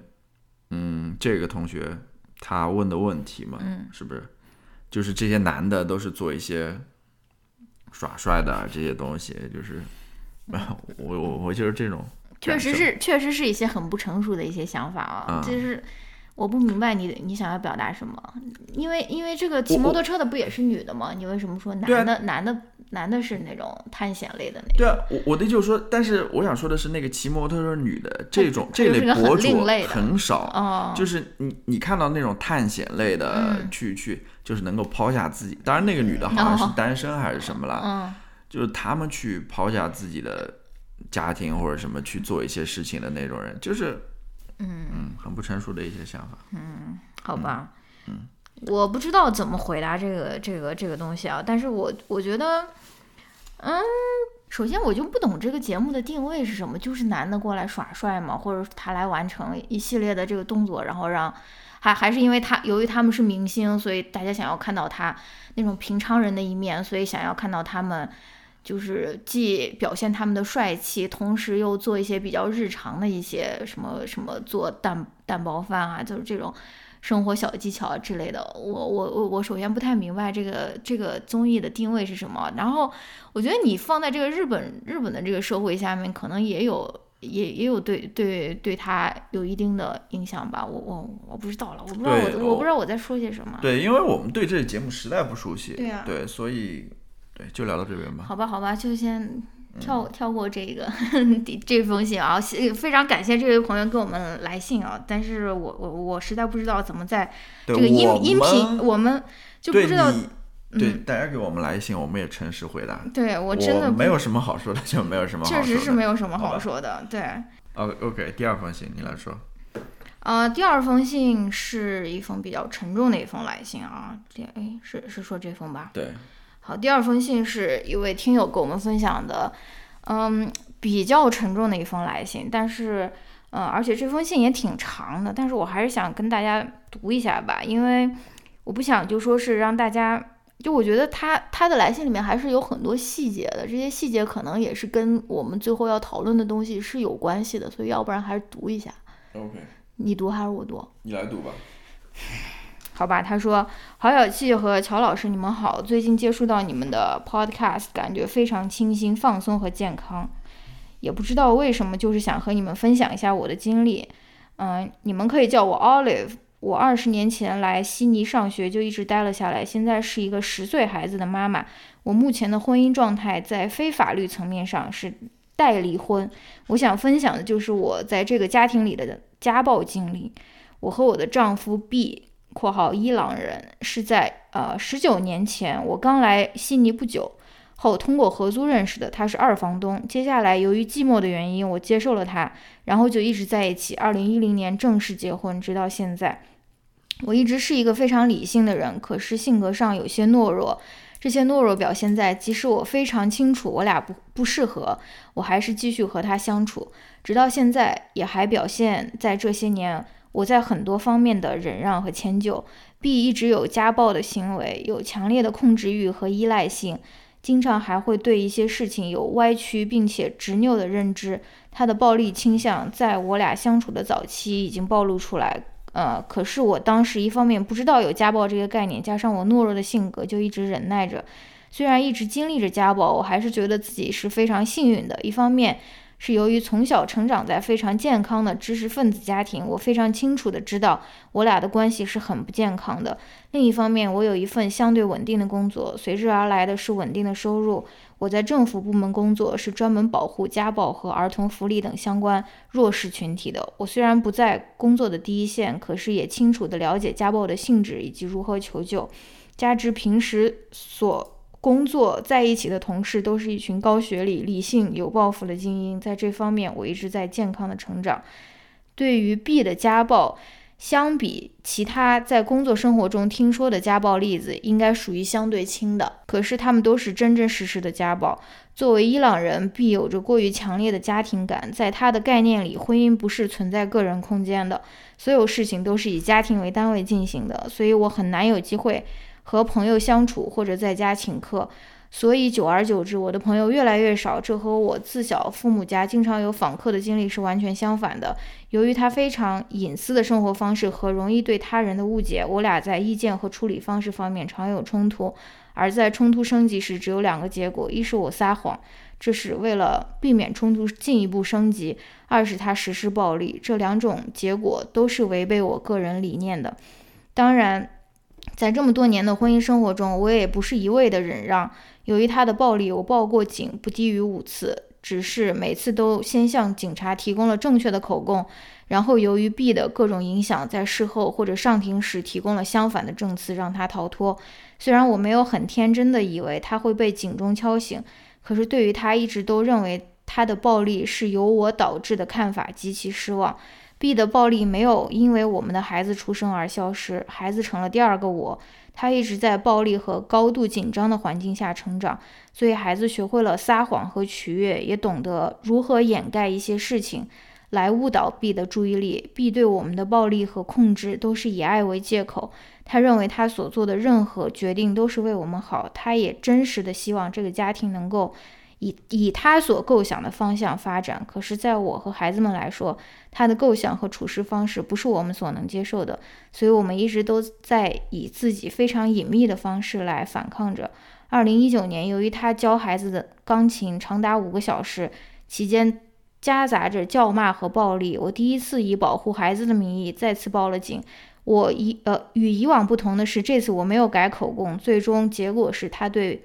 [0.70, 1.96] 嗯，这个同学
[2.40, 3.88] 他问的问题嘛，嗯。
[3.90, 4.22] 是不是？
[4.90, 6.78] 就是这些男的都是做一些
[7.92, 9.80] 耍帅的啊这些东西，就是
[10.98, 12.04] 我我我就是这种
[12.42, 15.42] 确实是确实是一些很不成熟的一些想法啊，嗯。
[15.42, 15.82] 就是。
[16.34, 18.20] 我不明白你你想要表达什么，
[18.72, 21.12] 因为因为这个骑摩托车的不也是女的吗？
[21.16, 22.56] 你为什么说男的、男的
[22.90, 24.78] 男的是那种探险类的那种？
[24.78, 33.68] 对啊，我我的就是说，但是我想说的是，那个骑摩托车女的这种这类博主很少，哦，就是你你看到那种探险类的，嗯。
[33.70, 38.14] 去去就是能够抛下自己，当然那个女的好像是哦单身还是什么了，嗯。
[38.48, 40.52] 就是他们去抛下自己的
[41.10, 43.98] 家庭或者什么去做一些事情的那种人，就是
[44.58, 46.38] 嗯嗯很不成熟的一些想法。
[46.52, 47.68] 嗯好吧，
[48.06, 48.28] 嗯，
[48.66, 52.68] 我不知道怎么回答这个这个这个东西啊，但是我我觉得，
[53.58, 53.82] 嗯，
[54.48, 61.32] 首先我就不懂这个节目的定位是什么，就是男的过来耍帅嘛，或者他来完成一系列的这个动作，然后让。
[61.80, 65.14] 还还是因为他，由于他们是明星，所以大家想要看到他
[65.56, 68.08] 那种平常人的一面，所以想要看到他们，
[68.64, 76.52] 就是既表现他们的帅气，同时又做一些比较日常的一些什么什么做蛋蛋包饭啊，就是这种
[77.02, 78.42] 生活小技巧之类的。
[78.56, 82.90] 我我我我首先不太明白这个这个综艺的定位是什么，然后
[83.34, 87.00] 我觉得你放在这个日本日本的这个社会下面，可能也有。
[87.20, 93.58] 也也有对对对他有一定的影响吧，我我我不知道了，我不知道我我我不知道我在说些什么。
[93.62, 96.86] 对，因为我们对这个节目实在不熟悉，对啊对，所以
[97.34, 98.24] 对就聊到这边吧。
[98.26, 100.90] 好吧，好吧，就先嗯跳、跳过这个
[101.66, 102.40] 这封信啊。
[102.40, 107.30] 谢非常感谢这位朋友给我们来信啊，但是我我我实在不知道怎么在
[107.66, 109.22] 这个音音频，我们
[109.60, 110.10] 就不知道。
[110.76, 113.00] 对嗯大家给我们来信，我们也诚实回答。
[113.14, 115.64] 对我真的不没有什么好说的，就没有什么好说的。
[115.64, 117.06] 确实是没有什么好说的。
[117.08, 117.20] 对，
[117.74, 119.38] 哦，OK，第二封信你来说。
[120.18, 124.18] 呃，第二封信是一封比较沉重的一封来信啊。
[124.28, 125.90] 这哎，是是说这封吧？
[125.92, 126.12] 对，
[126.66, 129.52] 好，第二封信是一位听友给我们分享的，
[130.06, 130.50] 嗯，
[130.80, 133.12] 比较沉重的一封来信，但是，
[133.50, 138.10] 嗯，而且这封信也挺长的，但是我还是想跟大家读一下吧，因为
[138.64, 140.24] 我不想就说是让大家，
[140.60, 148.90] 就我觉得他他的来信里面还是有很多细节的，这些细节可能也是跟我们最后要讨论的东西是有关系的，所以要不然还是读一下
[149.34, 149.58] ，OK，
[149.96, 150.82] 你读还是我读？
[151.02, 151.50] 你来读吧。
[152.96, 153.66] 好吧，他说
[153.98, 155.82] ：“郝小气和乔老师，你们好。
[155.82, 160.30] 最近接触到你们的 podcast，感觉非常清新、放松和健康。
[161.00, 164.08] 也不知道为什么，就是想和你们分享一下我的经历。
[164.58, 166.36] 嗯，你们可以叫我 Olive。
[166.60, 169.64] 我二十年前来悉尼上学，就一直待了下来。
[169.64, 171.66] 现在是一个十岁孩子的妈妈。
[172.04, 175.12] 我目前的婚姻状态在非法律层面上是
[175.56, 176.30] 待离婚。
[176.68, 180.32] 我想分享的就是我在这个家庭里的家暴经历。
[180.78, 182.28] 我和我的丈夫 B。
[182.54, 187.32] ”（括号伊朗人）是在呃十九年前，我刚来悉尼不久
[187.76, 190.02] 后通过合租认识的，他是二房东。
[190.08, 192.50] 接下来由于寂寞的原因，我接受了他，
[192.84, 193.94] 然后就一直在一起。
[193.96, 196.40] 二零一零年正式结婚，直到现在。
[197.22, 200.80] 我一直是一个非常理性的人，可是性格上有些懦弱。
[201.20, 204.98] 这些懦弱表现在，即使我非常清楚我俩不不适合，
[205.34, 210.04] 我还是继续和他相处，直到现在，也还表现在这些年。
[210.34, 212.64] 我在很多方面的忍让和迁就
[213.00, 216.98] ，B 一直有家暴的行为，有强烈的控制欲和依赖性，
[217.40, 221.40] 经常还会对一些事情有歪曲并且执拗的认知。
[221.70, 231.24] 他的暴力倾向在我俩相处的早期已经暴露出来，呃，可是我当时一方面不知道有家暴这个概念，加上我懦弱的性格，就一直忍耐着。
[231.70, 235.16] 虽然一直经历着家暴，我还是觉得自己是非常幸运的。
[235.22, 235.78] 一方面，
[236.18, 243.18] 是由于从小成长在非常健康的知识分子家庭，我非常清楚的知道我俩的关系是很不健康的。
[243.50, 247.84] 另一方面，我有一份相对稳定的工作，随之而来的是稳定的收入。
[248.18, 253.72] 我在政府部门工作，是专门保护家暴和儿童福利等相关弱势群体的。
[253.76, 259.08] 我虽然不在工作的第一线，可是也清楚地了解家暴的性质以及如何求救。
[259.56, 261.33] 加之平时所
[261.64, 268.22] 工作在一起的同事都是一群高学历、理性、有抱负的精英，在这方面我一直在健康的成长。
[268.94, 270.36] 对于 B 的家暴，
[270.76, 276.20] 相比其他在工作生活中听说的家暴例子，应该属于相对轻的。
[276.26, 278.38] 可是他们都是真真实实的家暴。
[278.74, 284.82] 作为伊朗人，B 有着过于强烈的家庭感，在他的概念里，婚姻不是存在个人空间的，
[285.16, 287.66] 所有事情都是以家庭为单位进行的。
[287.70, 289.02] 所以我很难有机会。
[289.44, 291.68] 和朋友相处或者在家请客，
[292.10, 294.40] 所以久而久之，我的朋友越来越少。
[294.40, 298.36] 这和我自小父母家经常有访客的经历是完全相反的。
[298.70, 305.34] 由于他非常隐私的生活方式和容易对他人的误解，我俩在意见和处理方式方面常有冲突。
[305.74, 308.78] 而在冲突升级时，只有两个结果：一是我撒谎，
[309.18, 311.96] 这是为了避免冲突进一步升级；
[312.28, 313.60] 二是他实施暴力。
[313.62, 316.76] 这两种结果都是违背我个人理念的。
[317.34, 317.90] 当然。
[318.56, 321.70] 在这么多年的婚姻生活中，我也不是一味的忍让。
[322.04, 328.44] 由于他的暴力，我报过警不低于五次，只是每次都先向警察提供了正确的口供，
[328.88, 334.38] 然后由于 B 的各种影响，在事后或者上庭时提供了相反的证词，让他逃脱。
[334.78, 338.02] 虽然我没有很天真的以为他会被警钟敲醒，
[338.42, 343.56] 可是对于他一直都认为他的暴力是由我导致的看法极其失望。
[344.04, 348.60] B 的暴力没有因为我们的孩子出生而消失，孩子成了第二个我。
[348.92, 352.18] 他一直在暴力和高度紧张的环境下成长，
[352.52, 357.26] 所以孩子学会了撒谎和取悦，也懂得如何掩盖一些事情
[357.70, 359.30] 来误导 B 的注意力。
[359.34, 362.52] B 对我们的暴力和控制都是以爱为借口，
[362.84, 368.34] 他认为他所做的任何决定都是为我们好，他也真实的希望这个家庭能够。
[368.84, 372.98] 以以他所构想的方向发展，可是，在我和孩子们来说，
[373.30, 376.18] 他的构想和处事方式不是我们所能接受的，
[376.52, 380.90] 所以我们一直都在以自己非常隐秘的方式来反抗着。
[381.30, 385.10] 二零一九年，由于他教孩子的钢琴长达五个小时，
[385.48, 386.00] 期间
[386.42, 391.02] 夹杂着叫骂和暴力，我第一次以保护孩子的名义再次报了警。
[391.44, 396.44] 我以呃与以往不同的是，这次我没有改口供，最终结果是他对。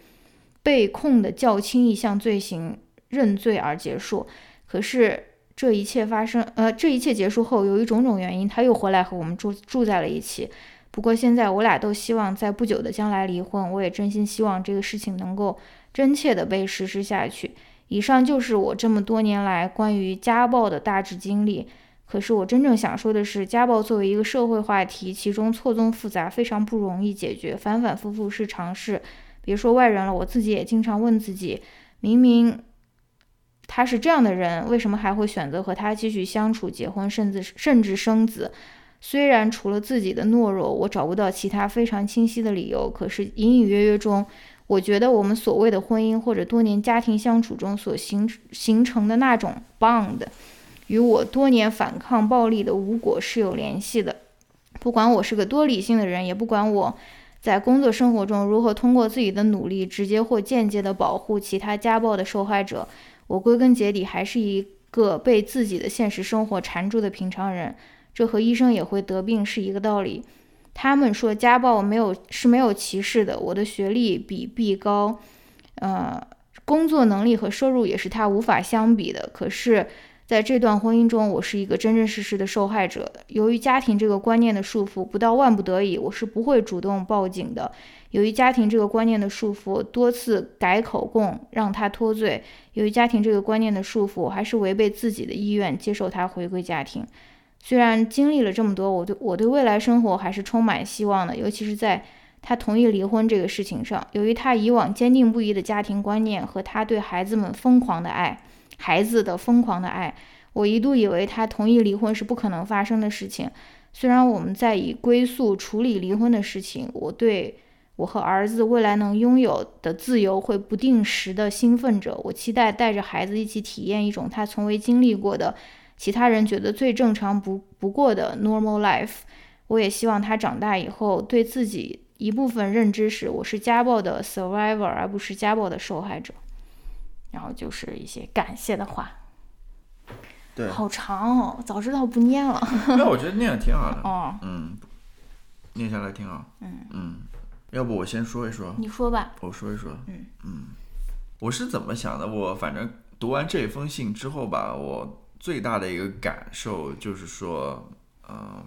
[0.61, 2.77] 被控的较轻一项罪行
[3.09, 4.27] 认罪而结束，
[4.67, 5.23] 可是
[5.55, 10.49] 这一切发生，呃，这一切结束后，由于种种原因，他又回来和我们住住在了一起。
[10.91, 15.57] 不过现在我俩都希望在不久的将来离婚，我也真心希望这个事情能够
[15.93, 17.51] 真切的被实施下去。
[17.89, 21.67] 以上就是我这么多年来关于家暴的大致经历。
[22.05, 28.99] 可是我真正想说的是，家暴作为一个社会话题，其中错综复杂，非常不容易解决，反反复复是常事。
[29.41, 31.61] 别说外人了，我自己也经常问自己：
[32.01, 32.59] 明明
[33.67, 38.51] 他是这样的人，为什么还会选择和他继续相处、结婚，甚至甚至生子？
[39.01, 44.25] 虽然除了自己的懦弱，我找不到其他非常清晰的理由，可是隐隐约约中，
[44.67, 50.19] 我觉得我们所谓的婚姻或者多年家庭相处中所形形成的那种 bond，
[50.87, 54.15] 与我多年反抗暴力的无果是有联系的。
[54.79, 56.97] 不管我是个多理性的人，也不管我。
[57.41, 62.87] 在工作生活中，如何通过自己的努力，直接或间接地保护其他家暴的受害者？
[63.27, 67.73] 我归根结底还是一个被自己的现实生活缠住的平常人。
[68.13, 70.23] 这和医生也会得病是一个道理。
[70.73, 73.39] 他们说家暴没有是没有歧视的。
[73.39, 75.19] 我的学历比 B 高，
[75.75, 76.21] 呃，
[76.65, 79.29] 工作能力和收入也是他无法相比的。
[79.33, 79.87] 可是。
[80.29, 83.11] 在这段婚姻中，我是一个真真实实的受害者。
[83.29, 87.71] 由于家庭这个观念的束缚，不到万不得已，我是不会主动报警的。
[88.11, 92.43] 由于家庭这个观念的束缚，多次改口供让他脱罪。
[92.73, 97.03] 由于家庭这个观念的束缚，我还是违背自己的意愿接受他回归家庭。
[97.63, 102.05] 虽然经历了这么多，我对我对未来生活还是充满希望的，尤其是在
[102.43, 104.05] 他同意离婚这个事情上。
[104.11, 108.39] 由于他以往坚定不移的家庭观念和他对孩子们疯狂的爱。
[108.79, 110.15] 孩子的疯狂的爱，
[110.53, 113.49] 我一度以为他同意离婚是不可能发生的事情。
[113.93, 117.59] 虽然我们在以归宿处理离婚的事情，我对
[117.97, 122.15] 我和儿子未来能拥有的自由会不定时的兴奋着。
[122.23, 125.53] 我期待带着孩子一起体验一种他从未经历过的、
[125.97, 129.21] 其他人觉得最正常不不过的 normal life。
[129.67, 136.33] 我也希望他长大以后对自己一部分认知是我是家暴的 survivor，而不是家暴的受害者。
[137.31, 139.09] 然后就是一些感谢的话。
[140.55, 142.59] 对，好长哦，早知道不念了。
[142.97, 144.75] 那我觉得念的挺好的，哦，嗯，
[145.73, 146.85] 念下来挺好，嗯。
[146.91, 147.15] 嗯，
[147.71, 149.31] 要不我先说一说，你说吧。
[149.41, 149.91] 我说一说，
[150.43, 150.67] 嗯。
[151.39, 152.27] 我是怎么想的？
[152.27, 157.89] 我反正读完这封信之后吧，我最大的一个感受就是说，
[158.27, 158.61] 嗯，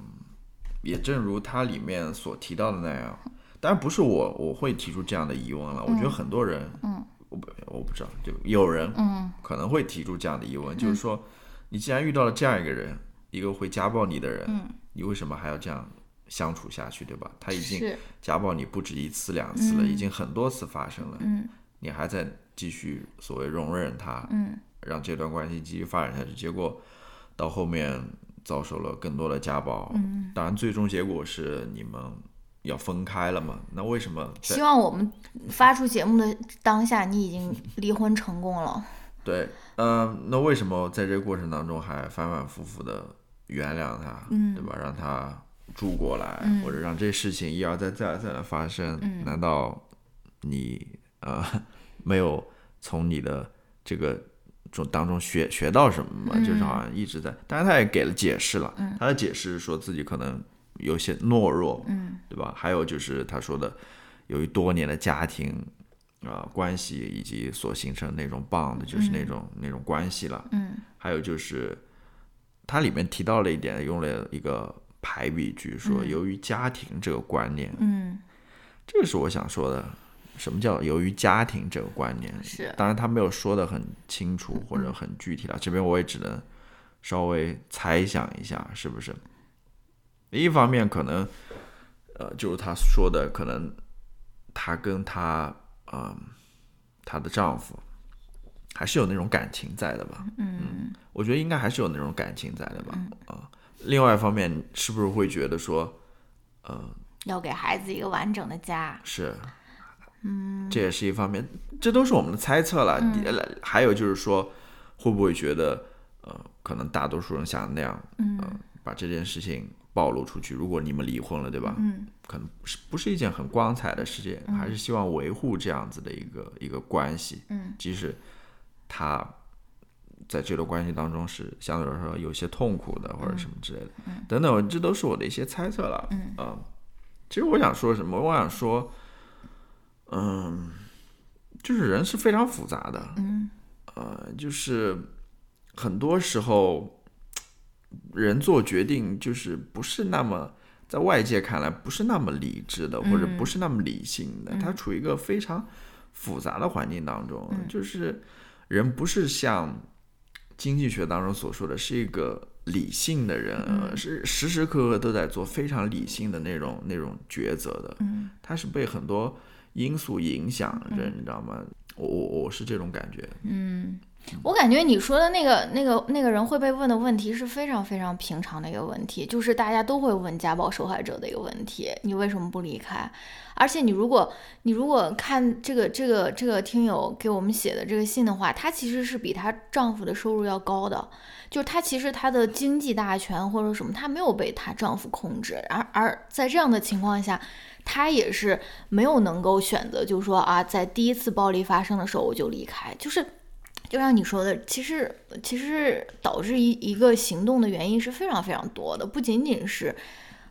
[0.80, 3.18] 也正如它里面所提到的那样，
[3.60, 9.32] 当然不是我我会提出这样的疑问了，我觉得很多人，嗯，我不我不知道，就有人嗯。
[9.42, 11.24] 可能会提出这样的疑问，就是说，
[11.70, 12.96] 你既然遇到了这样一个人，
[13.30, 15.88] 一个会家暴你的人，嗯，你为什么还要这样
[16.28, 17.30] 相处下去，对吧？
[17.40, 21.48] 他已经家暴你不止一次两次了，已经很多次发生了，嗯。
[21.80, 24.58] 你还在继续所谓容忍他，嗯。
[24.86, 26.80] 让这段关系继续发展下去，结果
[27.36, 28.02] 到后面
[28.44, 32.00] 遭受了更多的家暴，嗯，当然最终结果是你们
[32.62, 33.60] 要分开了嘛？
[33.72, 35.12] 那为什么希望我们
[35.48, 38.84] 发出节目的当下，你已经离婚成功了。
[39.24, 43.04] 对，嗯、那为什么在这个过程当中还反反复复的
[43.46, 44.76] 原谅他，嗯对吧？
[44.80, 45.40] 让他
[45.74, 49.80] 住过来，嗯或者让这事情一而再再而三的发生，嗯难道
[50.40, 50.86] 你
[51.20, 51.44] 呃
[52.02, 52.44] 没有
[52.80, 53.48] 从你的
[53.84, 54.20] 这个
[54.72, 56.38] 中当中学学到什么吗？
[56.44, 60.42] 就是好像一直在，当然他也给了解释了，嗯他的解释是说自己可能
[60.82, 62.52] 有些懦弱，嗯对吧？
[62.56, 63.74] 还有就是他说的，
[64.26, 65.64] 由于多年的家庭
[66.26, 70.44] 啊、关系以及所形成那种 bond，就是那种、那种关系了。
[70.52, 71.76] 嗯还有就是，
[72.66, 78.18] 它里面提到了一点，用了一个排比句，说由于家庭这个观念，嗯，
[78.86, 79.84] 这个是我想说的。
[80.38, 82.32] 什么叫由于家庭这个观念？
[82.42, 86.40] 是当然他没有说的很清楚或者很具体了，这边我也只能
[87.02, 89.14] 稍微猜想一下，是不是？
[90.38, 91.26] 一方面可能，
[92.16, 93.74] 呃，就是她说的，可能
[94.54, 95.54] 她跟她，
[95.92, 96.16] 嗯、
[97.04, 97.78] 她的丈夫
[98.74, 100.24] 还是有那种感情在的吧？
[100.38, 102.98] 嗯我觉得应该还是有那种感情在的吧？
[103.26, 103.50] 啊、
[103.84, 106.00] 另外一方面，是不是会觉得说，
[107.26, 108.98] 要给孩子一个完整的家。
[109.04, 109.36] 是，
[110.22, 111.46] 嗯，这也是一方面，
[111.78, 112.98] 这都是我们的猜测了。
[113.12, 113.20] 第
[113.60, 114.50] 还有就是说，
[114.96, 115.84] 会不会觉得，
[116.22, 118.50] 呃，可能大多数人像那样，嗯呃，
[118.82, 120.54] 把这件事情暴露出去。
[120.54, 121.74] 如果你们离婚了，对吧？
[121.78, 128.16] 嗯可能是不是一件很光彩的事情，还是希望维护这样子的一个一个关系，嗯即使
[128.88, 129.26] 他
[130.28, 133.90] 在这段关系当中是相对来说有些痛苦的，或者什么之类的，
[134.28, 136.08] 等等，这都是我的一些猜测了。
[136.12, 136.58] 嗯啊
[137.28, 138.20] 其实我想说什么？
[138.20, 138.92] 我想说，
[140.10, 140.70] 嗯，
[141.62, 143.50] 就是人是非常复杂的，嗯
[143.94, 144.96] 呃，就是
[145.74, 147.01] 很多时候
[148.14, 150.52] 人做决定就是不是那么
[150.88, 155.66] 在外界看来不是那么理智的，或者不是那么理性的，他处于一个非常
[156.12, 158.22] 复杂的环境当中，就是
[158.68, 159.80] 人不是像
[160.56, 168.30] 经济学当中所说的是一个理性的人，呃是时时刻刻都在做非常理性的那种那种抉择的，嗯。
[168.42, 169.38] 他是被很多
[169.72, 171.62] 因素影响着，你知道吗？
[171.96, 174.00] 我我我是这种感觉，嗯，
[174.42, 183.10] 我感觉你说的那个那个那个人会被问的问题是非常非常平常的一个问题，就是大家都会问家暴受害者的一个问题：你为什么不离开？
[183.54, 184.32] 而且你如果
[184.62, 191.06] 你如果看这个这个这个听友给我们写的这个信的话，她其实是比她丈夫的收入要高的，
[191.50, 197.40] 就是她其实她的经济大权或者什么，她没有被她丈夫控制，而而在这样的情况下。
[197.84, 203.26] 她也是没有能够选择，就是说啊，在第一次暴力发生的时候我就离开，就是
[203.92, 209.94] 就像你说的，其实其实导致一一个行动的原因是非常非常多的，不仅仅是，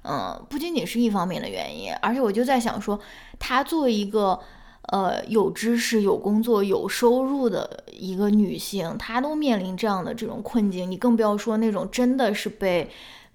[0.04, 3.00] 嗯、不仅仅是一方面的原因，而且我就在想说，
[3.40, 4.40] 她作为一个
[4.92, 12.92] 呃有知识、有工作、有收入的一个女性，她都面临这样的这种困境，你更不要说那种真的是被。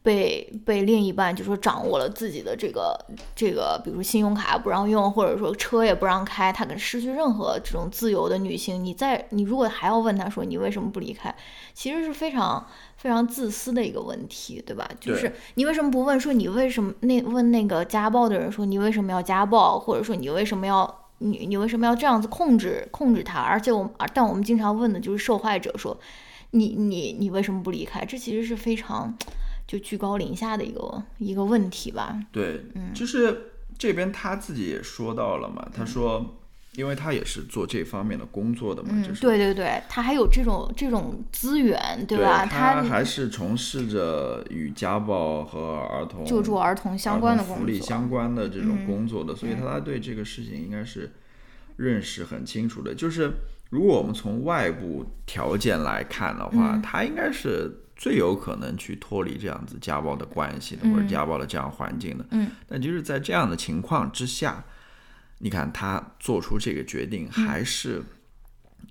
[0.06, 2.96] 被被另一半就说掌握了自己的这个
[3.34, 11.34] 这个，比如说信用卡不让用，或者说车也不让开，她跟失去任何这种自由的女性，你在你如果还要问他说你为什么不离开，
[11.74, 12.64] 其实是非常
[12.96, 14.88] 非常自私的一个问题，对吧？
[15.00, 23.40] 就是你为什么不问说你为什么那问那个家暴的人说你为什么要家暴，或者说你为什么要你你为什么要这样子控制控制他？
[23.40, 25.98] 而且我们但我们经常问的就是受害者说
[26.52, 28.04] 你你你为什么不离开？
[28.04, 29.12] 这其实是非常。
[29.66, 32.18] 就居高临下的一个一个问题吧。
[32.30, 36.38] 对，嗯就是这边他自己也说到了嘛，他说，
[36.76, 42.46] 因为他也是做这方面的工作的嘛，嗯就，是对对对，他还有这种这种资源，对对吧？
[42.46, 47.60] 他还是从事着与家暴和儿童救助儿童相关的工作。
[47.60, 51.12] 福利相关的这种嗯工作的，所以他对这个事情应该是
[51.76, 52.94] 认识很清楚的。
[52.94, 53.32] 就是
[53.70, 62.26] 如果我们从外部条件来看的话，嗯他应该是最有可能去脱离这样子家暴的关系的，或者家暴的这样环境的。
[62.30, 64.62] 嗯，但就是在这样的情况之下，
[65.38, 68.03] 你看他做出这个决定还是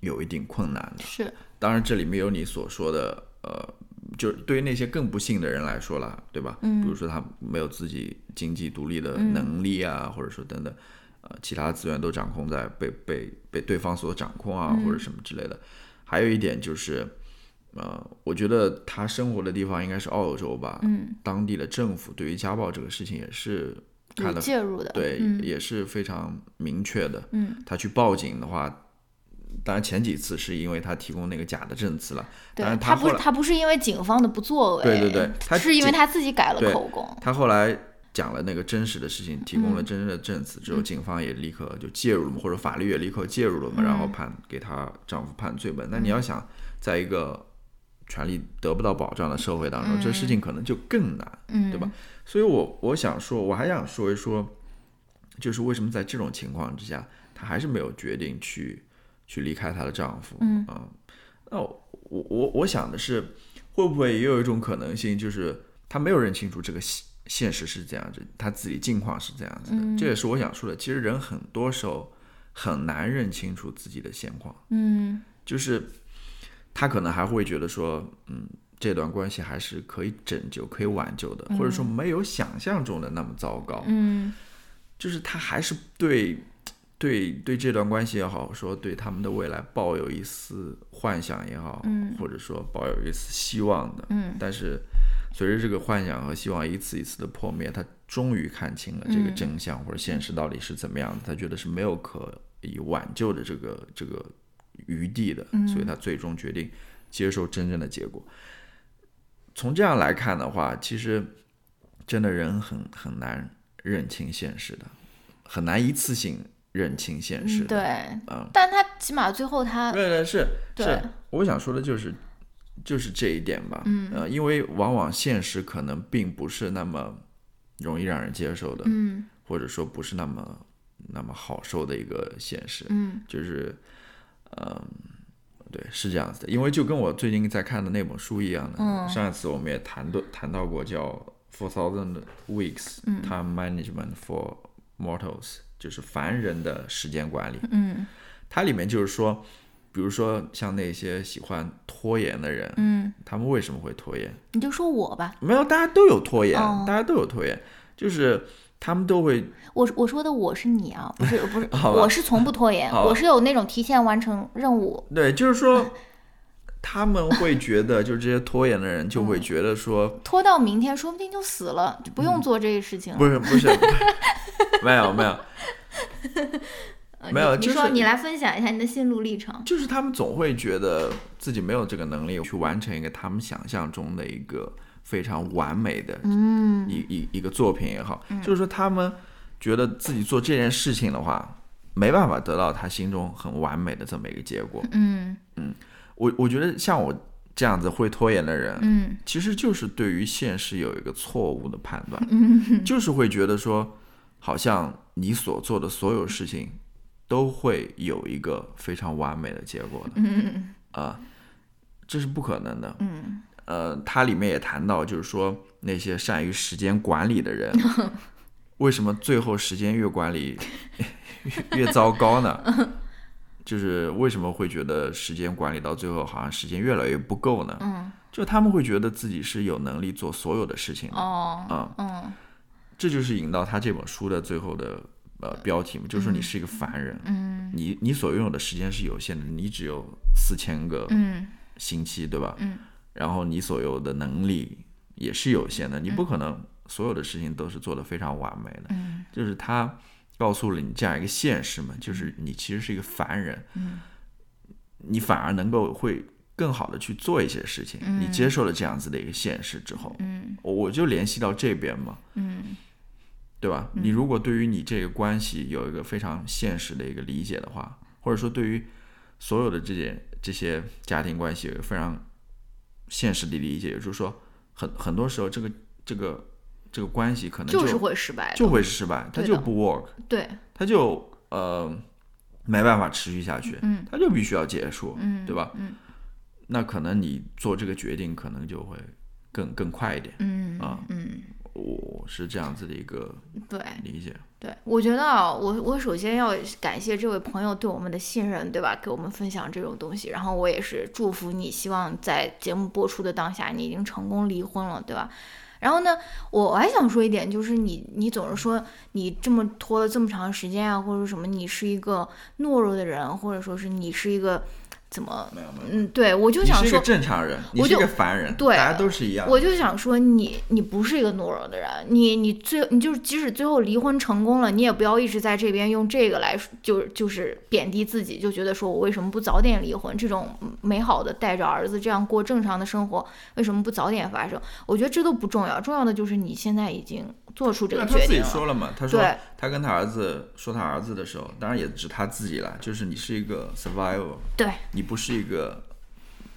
[0.00, 1.04] 有一定困难的。
[1.04, 3.74] 是，当然这里面有你所说的，呃，
[4.18, 6.58] 就是对于那些更不幸的人来说了，对吧？
[6.62, 10.74] 嗯比如说他没有自己经济独立的能力啊，或者说等等，
[11.20, 15.58] 呃，其他资源都掌控在被被被对方所掌控啊，或者什么之类的。
[16.04, 17.06] 还有一点就是，
[17.76, 23.76] 呃，我觉得他生活的地方应该是澳洲吧，嗯，当地的政府对于家暴这个事情也是
[24.14, 27.22] 看有介入的，对，嗯也是非常明确的。
[27.32, 28.84] 嗯，他去报警的话，
[29.62, 37.78] 当然前几次是因为他提供那个假的证词了，当对他不是他不是因为警方的不作为，对对对他是因为警他自己改了口供，他后来
[38.14, 45.86] 讲了那个真实的事情，提供了嗯真正的证词之后，警方也立刻就介入了嘛，或者法律也立刻介入了嘛，然嗯后判给她丈夫判罪本。
[45.90, 46.48] 那你要想，
[46.80, 47.44] 在一个
[48.08, 51.38] 权利得不到保障的社会当中，这事情可能就更难。
[51.48, 51.90] 嗯，对吧？
[52.24, 54.48] 所以我我想说，我还想说一说，
[55.40, 58.82] 就是为什么在这种情况之下，她还是没有决定去
[59.26, 60.36] 去离开她的丈夫。
[60.40, 60.88] 嗯啊，
[61.50, 63.34] 那我我我想的是，
[63.72, 69.78] 会不会也有一种可能性，就是她没有认清楚这个现现实是这样子，她自己境况是这样子的。
[69.78, 70.76] 嗯这也是我想说的。
[70.76, 72.12] 其实人很多时候
[72.52, 74.54] 很难认清楚自己的现况。
[74.70, 75.88] 嗯就是
[76.78, 78.46] 他可能还会觉得说，嗯，
[78.78, 83.82] 这段关系还是可以拯救、可以挽救的，或者说没有想象中的那么糟糕。
[83.86, 84.34] 嗯
[84.98, 86.38] 就是他还是对
[86.98, 94.04] 对对这段关系也好，说对他们的未来抱有一丝幻想也好，嗯或者说抱有一丝希望的。
[94.10, 94.78] 嗯但是
[95.32, 101.20] 随着这个幻想和希望一次一次的破灭，他终于看清了这个嗯真相、或者现实到底是怎么样的。
[101.24, 104.22] 他觉得是没有可以挽救的这个这个
[104.86, 106.70] 余地的，嗯所以他最终决定
[107.10, 108.22] 接受真正的结果。
[109.54, 111.24] 从这样来看的话，其实
[112.06, 113.50] 真的人很很难
[113.82, 114.86] 认清现实的，
[115.44, 117.64] 很难一次性认清现实。
[117.64, 117.78] 对，
[118.26, 122.14] 嗯，但他起码最后他对对是对是，我想说的就是
[122.84, 123.82] 就是这一点吧。
[123.86, 127.18] 嗯呃，因为往往现实可能并不是那么
[127.78, 130.66] 容易让人接受的，嗯或者说不是那么
[131.08, 132.84] 那么好受的一个现实。
[132.90, 133.74] 嗯就是，
[134.56, 134.80] 嗯，
[135.70, 136.52] 对，是这样子的。
[136.52, 139.08] 因为就跟我最近在看的那本书一样的，嗯。
[139.08, 141.04] 上一次我们也谈到谈到过叫
[141.56, 144.56] 《Four Thousand Weeks、Time Management for
[144.98, 145.40] Mortals》，
[145.78, 147.58] 就是凡人的时间管理。
[147.70, 148.06] 嗯。
[148.48, 149.44] 它里面就是说，
[149.92, 154.32] 比如说像那些喜欢拖延的人，嗯，他们为什么会拖延？
[154.52, 156.84] 你就说我吧，没有，大家都有拖延，哦。
[156.86, 157.60] 大家都有拖延，
[157.96, 158.46] 就是
[158.78, 165.86] 他们都会我我说的我是你啊，不是不是， 我是从不拖延，我是有那种提前完成任务，对，就是说。
[166.88, 173.18] 他们会觉得，就这些拖延的人就嗯会觉得说，拖到明天说不定就死了，就不用做这个事情了。
[173.18, 173.68] 嗯不是不是，
[174.84, 175.36] 没有 没有，
[177.18, 179.52] 呃没有就是你你说你来分享一下你的心路历程。
[179.64, 181.10] 就是他们总会觉得
[181.40, 184.72] 自己没有这个能力去完成一个他们想象中的一个
[185.06, 186.84] 非常完美的嗯。
[186.90, 189.10] 一一一个作品也好，就是说他们
[189.60, 191.62] 觉得自己做这件事情的话，
[191.94, 194.84] 没办法得到他心中很完美的这么一个结果。
[194.90, 195.36] 嗯。
[196.16, 197.14] 我我觉得像我
[197.54, 199.16] 这样子会拖延的人，嗯。
[199.24, 202.82] 其实就是对于现实有一个错误的判断，嗯。
[202.84, 203.96] 就是会觉得说，
[204.40, 206.68] 好像你所做的所有事情
[207.28, 210.74] 都会有一个非常完美的结果的嗯。
[210.90, 211.20] 啊、
[212.08, 212.96] 这是不可能的。
[212.98, 217.72] 嗯呃，它里面也谈到，就是说那些善于时间管理的人，
[218.78, 220.58] 为什么最后时间越管理
[221.72, 222.90] 越 越糟糕呢？
[223.64, 227.76] 就是为什么会觉得时间管理到最后好像时间越来越不够呢？
[227.80, 228.12] 嗯。
[228.30, 232.32] 就他们会觉得自己是有能力做所有的事情的，嗯。
[232.98, 235.00] 这就是引到他这本书的最后的
[235.40, 237.72] 呃标题嘛，就是说你是一个凡人，嗯。
[237.74, 240.06] 你你所拥有的时间是有限的，你只有
[240.36, 241.46] 四千个嗯。
[241.78, 242.54] 星期，对吧？
[242.58, 242.78] 嗯
[243.18, 244.78] 然后你所有的能力
[245.14, 248.84] 也是有限的，你不可能所有的事情都是做得非常完美的。
[248.90, 249.98] 嗯就是他
[250.38, 254.00] 告诉了你这样一个现实嘛，就是你其实是一个凡人，嗯
[254.98, 258.00] 你反而能够会更好的去做一些事情。
[258.20, 262.76] 你接受了这样子的一个现实之后，嗯我我就联系到这边嘛，嗯
[263.58, 263.90] 对吧？
[263.94, 268.86] 你如果对于你这个关系有一个非常现实的一个理解的话，或者说对于
[269.38, 272.25] 所有的这些这些家庭关系有一个非常
[273.08, 274.34] 现实的理解，也就是说，
[274.74, 275.70] 很很多时候这个
[276.04, 276.48] 这个
[276.90, 281.96] 这个关系可能就是会失败，就会失败，它就不 work，对它就呃
[282.64, 285.70] 没办法持续下去，嗯它就必须要结束，嗯对吧？
[285.76, 285.94] 嗯
[286.68, 288.96] 那可能你做这个决定可能就会
[289.52, 290.34] 更更快一点。
[290.40, 291.40] 嗯啊嗯，
[291.74, 293.32] 我是这样子的一个
[293.68, 294.30] 对理解。
[294.30, 294.36] 对，
[294.84, 298.98] 我觉得啊，我我首先要感谢这位朋友对我们的信任，对吧？
[299.02, 305.28] 给我们分享这种东西，然后我也是祝福你，希望在节目播出的当下，你已经成功离婚了，对吧？
[305.80, 306.16] 然后呢，
[306.50, 312.26] 我我还想说一点，就是你你总是说你这么拖了这么长时间啊，或者什么，你是一个
[312.60, 314.64] 懦弱的人，或者说是你是一个
[315.16, 315.48] 怎么？
[315.54, 319.46] 没有没有，嗯，对我就想说你是一个，正常人，你是一个凡人，对大家都是一样。
[319.48, 330.14] 我就想说你，你不是一个懦弱的人，你你最你就是即使最后离婚成功了，你也不要一直在这边用这个来就就是贬低自己，就觉得说我为什么不早点离婚？
[330.18, 334.60] 这种美好的带着儿子这样过正常的生活，为什么不早点发生？
[334.84, 337.24] 我觉得这都不重要，重要的就是你现在已经
[337.56, 338.48] 做出这那他自己个决定了。
[338.48, 339.20] 说了嘛，他说
[339.56, 345.82] 他跟他儿子说他儿子的时候，当然也指他自己了，就是你是一个 survivor，对你不是一个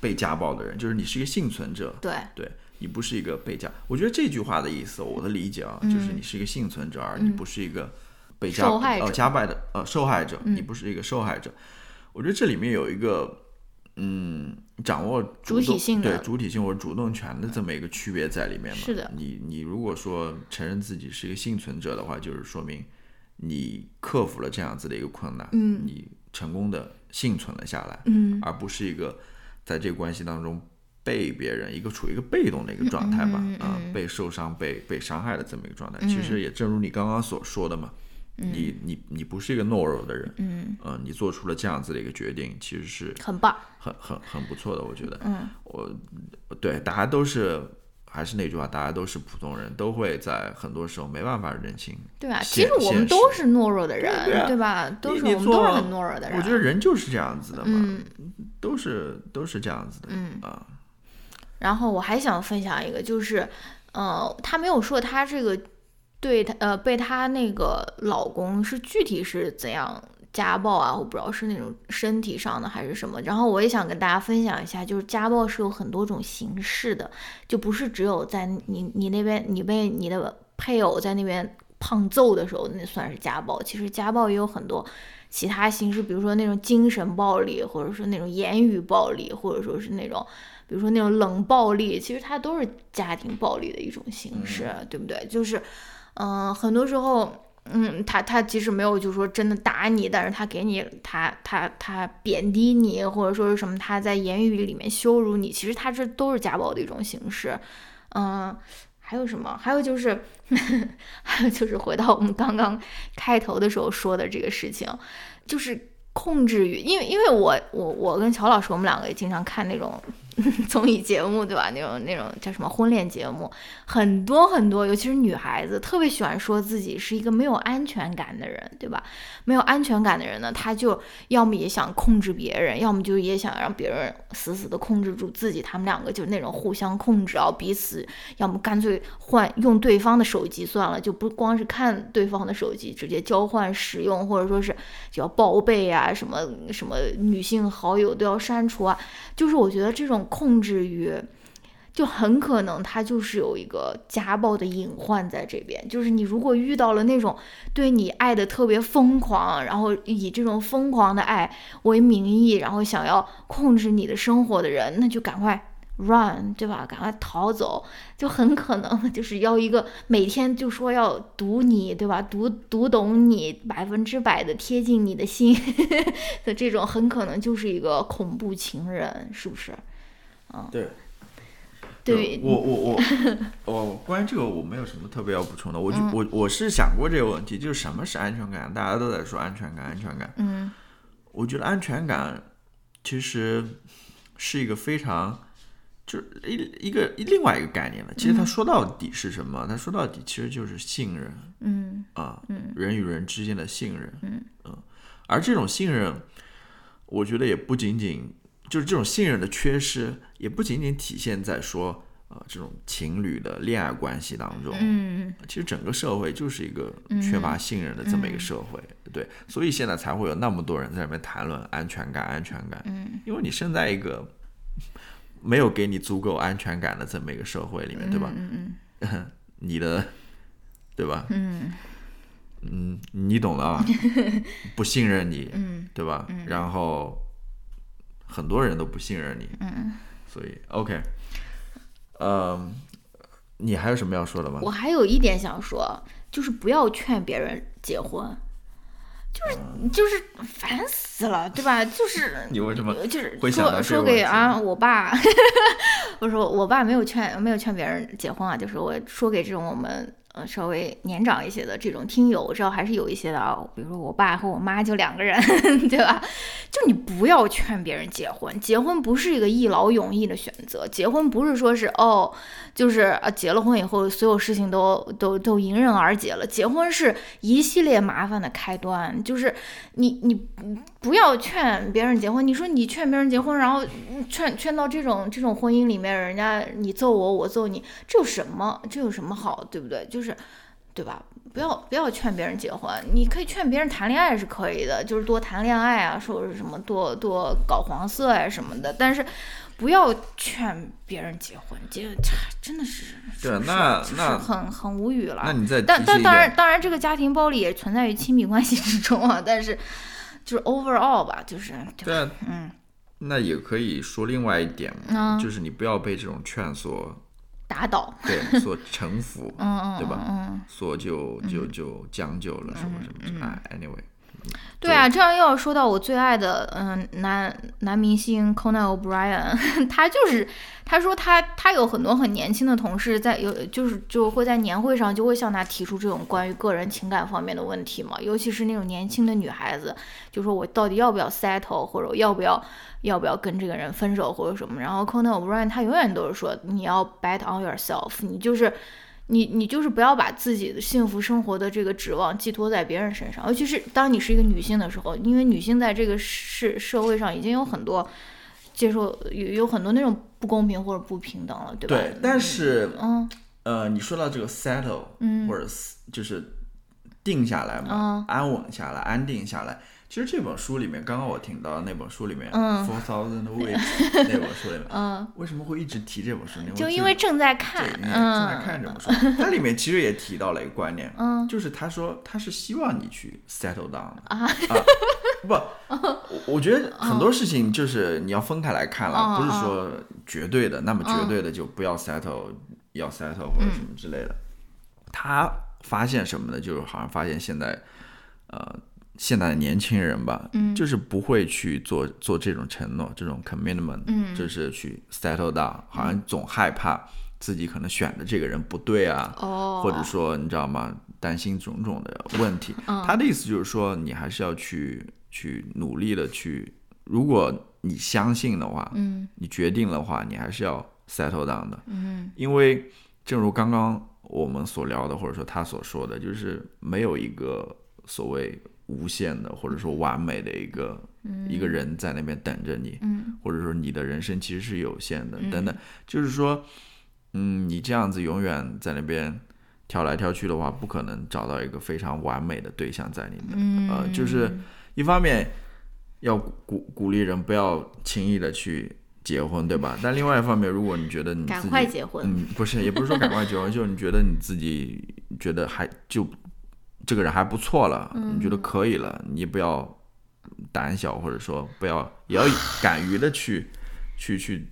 [0.02, 3.72] 被家暴的人，就是你是一个幸存者，对对你不是一个被家。
[3.88, 7.89] 我觉得这句话的意思，我的理解啊，就是你是一个幸存者，而你不是一个
[8.38, 11.50] 被家呃家暴的呃受害者，你不是一个受害者。
[12.12, 13.45] 我觉得这里面有一个
[14.02, 18.82] 嗯，掌握主体动性的对主体性或者主动权的这么一个区别在里面嘛。
[18.82, 19.12] 是的。
[19.16, 22.84] 你你如果说承认自己是一个幸存者的话，就是说明
[23.36, 25.82] 你克服了这样子的一个困难，嗯。
[25.86, 28.39] 你成功的幸存了下来，嗯。
[28.41, 29.20] 而不是一个
[29.66, 30.62] 在这个关系当中
[31.04, 33.93] 被别人一个处于一个被动的一个状态吧，嗯嗯啊、嗯。
[33.93, 36.00] 被受伤、被被伤害的这么一个状态。
[36.08, 37.91] 其实也正如你刚刚所说的嘛，
[38.42, 43.56] 你你你不是一个懦弱的人，嗯，呃、你做出了这样子的一个决定，其实是很棒。
[43.78, 45.20] 很很很不错的，我觉得。
[45.24, 45.90] 嗯，我
[46.60, 47.62] 对大家都是。
[48.12, 54.90] 还是那句话，大家都是普通人，都会在很多时候没办法认清对啊，其实我们都是懦弱的人，对啊吧？
[55.00, 56.36] 都是我们都是很懦弱的人。
[56.36, 58.04] 我觉得人就是这样子的嘛，嗯
[58.60, 60.66] 都是都是这样子的，嗯啊，
[61.60, 63.48] 然后我还想分享一个，就是，
[63.92, 65.56] 呃，他没有说他这个
[66.20, 70.01] 对她呃被她那个老公是具体是怎样
[70.34, 73.22] 家暴啊，我不知道是那种身体上的还是什么。
[73.22, 77.09] 然后我也想跟大家分享一下，就是家暴是有很多种形式的，
[77.47, 84.86] 就不是只有在你你那边你被你的配偶在那边胖揍的时候那算是家暴，其实家暴也有很多。
[85.32, 90.26] 其他形式，比如说那种精神暴力，或者说那种言语暴力，或者说是那种
[90.67, 95.24] 比如说那种冷暴力，其实它都是家庭暴力的一种形式，对不对？
[95.30, 95.61] 就是，
[96.16, 107.57] 嗯、很多时候，嗯，他他即使没有就是说真的打你，但是他给你他他他贬低你，或者说是什么他在言语里面羞辱你，其实他这都是家暴的一种形式，
[108.16, 108.55] 嗯、
[108.99, 109.57] 还有什么？
[109.62, 110.24] 还有就是，
[111.24, 112.80] 还有就是回到我们刚刚
[113.16, 114.88] 开头的时候说的这个事情，
[115.47, 120.01] 就是控制欲，因为因为我我我跟乔老师，我们两个也经常看那种
[120.68, 121.70] 综艺节目，对吧？
[121.74, 123.50] 那种那种叫什么婚恋节目，
[123.86, 129.04] 很多很多，尤其是女孩子，特别喜欢说自己是一个没有安全感的人，对吧？
[129.46, 135.62] 没有安全感的人呢，他就要么也想控制别人，要么就也想让别人死死的控制住自己。
[135.62, 138.06] 他们两个就是那种互相控制啊，彼此
[138.38, 144.76] 要么干脆换用对方的手机算了，就不光是看对方的手机，直接交换使用，或者说是
[145.12, 148.98] 就要报备啊，什么什么女性好友都要删除啊。
[149.36, 151.14] 就是我觉得这种控制欲。
[151.92, 157.36] 就很可能他就是有一个家暴的隐患在这边，就是你如果遇到了那种
[157.74, 161.52] 对你爱的特别疯狂，然后以这种疯狂的爱
[161.82, 166.86] 为名义，然后想要控制你的生活的人，那就赶快 run，对吧？
[166.88, 167.84] 赶快逃走，
[168.18, 172.22] 就很可能就是要一个每天就说要读你，对吧？
[172.22, 175.54] 读读懂你，百分之百的贴近你的心
[176.46, 179.74] 的这种，很可能就是一个恐怖情人，是不是？
[180.72, 180.88] 对。
[182.02, 183.00] 对，我我
[183.66, 188.74] 我我关于这个我没有什么特别要补充的，我就、嗯我我是想过这个问题，就是什么是安全感？
[188.74, 190.34] 大家都在说安全感，安全感。
[190.38, 190.72] 嗯
[191.32, 192.41] 我觉得安全感
[193.04, 193.64] 其实
[194.38, 195.39] 是一个非常
[196.08, 198.14] 就是一一个另外一个概念了。
[198.18, 199.68] 其实它说到底是什么？
[199.70, 204.12] 它说到底其实就是信任嗯啊，嗯人与人之间的信任。
[204.24, 204.41] 嗯
[205.28, 206.20] 而这种信任，
[207.06, 208.34] 我觉得也不仅仅
[208.70, 214.76] 就是这种信任的缺失，也不仅仅体现在说呃这种情侣的恋爱关系当中。
[214.80, 218.80] 嗯其实整个社会就是一个缺乏信任的这么一个社会，
[219.11, 224.28] 对，所以现在才会有那么多人在那边谈论安全感，安全感，嗯因为你生在一个
[225.41, 228.32] 没有给你足够安全感的这么一个社会里面，对吧？
[228.36, 228.76] 嗯
[229.61, 230.05] 你的，
[230.95, 231.26] 对吧？
[231.30, 231.72] 嗯
[232.61, 233.84] 嗯，你懂的啊，
[234.76, 236.28] 不信任你，嗯对吧？
[236.45, 237.17] 然后
[238.30, 239.50] 很多人都不信任你。
[239.60, 239.94] 嗯，
[240.28, 241.02] 所以 OK，
[242.20, 242.74] 嗯，
[243.58, 244.60] 你还有什么要说的吗？
[244.62, 246.02] 我还有一点想说，
[246.32, 248.38] 就是不要劝别人结婚，
[249.34, 249.58] 就是
[249.90, 251.84] 就是烦死了，对吧？
[251.84, 255.12] 就是 你为什么就是说说给啊我爸，
[256.20, 265.40] 我说我爸没有劝没有劝别人结婚啊，就是我说给这种我们呃稍微年长一些的这种听友，我知道还是有一些的啊，比如说我爸和我妈就两个人，
[265.90, 266.22] 对吧？
[266.72, 272.32] 就你不要劝别人结婚，结婚不是一个一劳永逸的选择，结婚不是说是哦，
[272.76, 279.54] 就是啊结了婚以后所有事情都都都迎刃而解了，结婚是一系列麻烦的开端，就是
[279.96, 280.48] 你你
[281.02, 283.84] 不要劝别人结婚，你说你劝别人结婚，然后
[284.30, 288.82] 劝劝到这种这种婚姻里面，人家你揍我，我揍你，这有什么？
[288.89, 290.06] 这有什么好，对不对？
[290.10, 290.36] 就是，
[290.93, 291.24] 对吧？
[291.52, 299.26] 不要不要劝别人结婚，你可以劝别人谈恋爱是可以的，就是多谈恋爱啊，说是什么多多搞黄色啊什么的，但是
[299.76, 302.32] 不要劝别人结婚，结这
[302.62, 305.41] 真的是对是是那那很很无语了。
[305.45, 309.41] 那你再但但当然，当然，这个家庭暴力也存在于亲密关系之中啊。
[309.43, 309.78] 但是
[310.46, 312.70] 就是 overall 吧，就是对嗯。
[313.22, 314.94] 那也可以说另外一点
[315.42, 317.14] 就是你不要被这种劝所
[317.68, 323.46] 打倒，对 所臣服，嗯嗯，对吧嗯，所就就就将就了，什么什么。
[323.46, 324.00] 哎，anyway，
[324.80, 329.58] 对啊，这样又要说到我最爱的嗯男男明星 Conan O'Brien，
[329.90, 330.48] 他就是
[330.86, 339.94] 他说他他有很多很年轻的同事在有就是就会在年会上就会向他提出这种关于个人情感方面的问题嘛，尤其是那种年轻的女孩子，
[340.32, 342.64] 就说我到底要不要 settle，或者我要不要
[343.02, 348.74] 要不要跟这个人分手或者什么，然后 Conan O'Brien 他永远都是说你要 bet on yourself，你就是。
[349.32, 358.08] 你你就是不要把自己的幸福生活的这个指望寄托在别人身上，尤其是当你是一个女性的时候，因为女性在这个社社会上已经有很多
[358.74, 361.96] 接受有有很多那种不公平或者不平等了，对吧？
[361.96, 363.30] 对，但是嗯
[363.64, 366.44] 呃，你说到这个 settle，嗯或者是就是
[367.24, 369.80] 定下来嘛，安稳下来，安定下来。
[370.10, 376.72] 其实这本书里面，刚刚我听到那本书里面，嗯 Four Thousand Weeks 那本书里面，嗯，为什么会一直提这本书呢？
[376.76, 384.49] 就因为正在看，正在嗯看这本书，它里面其实也提到了一个观念，嗯就是他说他是希望你去 settle down 的啊
[385.47, 389.91] 不，我我觉得很多事情就是你要分开来看了，嗯不是说
[390.26, 392.51] 绝对的，那么绝对的就不要 settle，
[392.93, 394.36] 要 settle 或者什么之类的。
[395.12, 395.47] 他
[395.82, 396.60] 发现什么呢？
[396.60, 397.80] 就是好像发现现在，
[398.47, 398.76] 呃，
[399.20, 400.74] 现在的年轻人吧，嗯。
[400.74, 404.34] 就是不会去做做这种承诺，这种 commitment，嗯。
[404.34, 407.05] 就是去 settle down，好像总害怕
[407.38, 410.95] 自己可能选的这个人不对啊，哦，或者说你知道吗？
[411.20, 412.74] 担心种种的问题。
[412.88, 413.03] 嗯。
[413.05, 419.28] 他的意思就是说，你还是要去去努力的去，如果你相信的话，嗯。
[419.36, 422.32] 你决定的话，你还是要 settle down 的，嗯。
[422.36, 422.89] 因为
[423.26, 428.57] 正如刚刚我们所聊的，或者说他所说的，就是没有一个所谓
[428.90, 431.00] 无限的或者说完美的一个、
[431.48, 433.38] 一个人在那边等着你，嗯。
[433.44, 435.74] 或者说你的人生其实是有限的，等等，
[436.06, 436.64] 就是说，
[437.34, 439.40] 嗯，你这样子永远在那边
[439.88, 443.56] 跳来跳去的话，不可能找到一个非常完美的对象在里面。
[443.56, 444.52] 嗯，呃，就是
[444.96, 445.50] 一方面
[446.20, 448.92] 要鼓鼓励人不要轻易的去
[449.24, 449.98] 结婚，对吧？
[450.02, 455.02] 但另外一方面，如果你觉得你赶自己快结婚，嗯，不是，也不是说赶快结婚， 就是你觉得你自己
[455.40, 456.28] 觉得还就
[457.10, 459.97] 这个人还不错了，你觉得可以了，你不要
[460.72, 462.43] 胆小，或者说不要也要
[462.84, 463.68] 敢于的去
[464.16, 464.68] 去去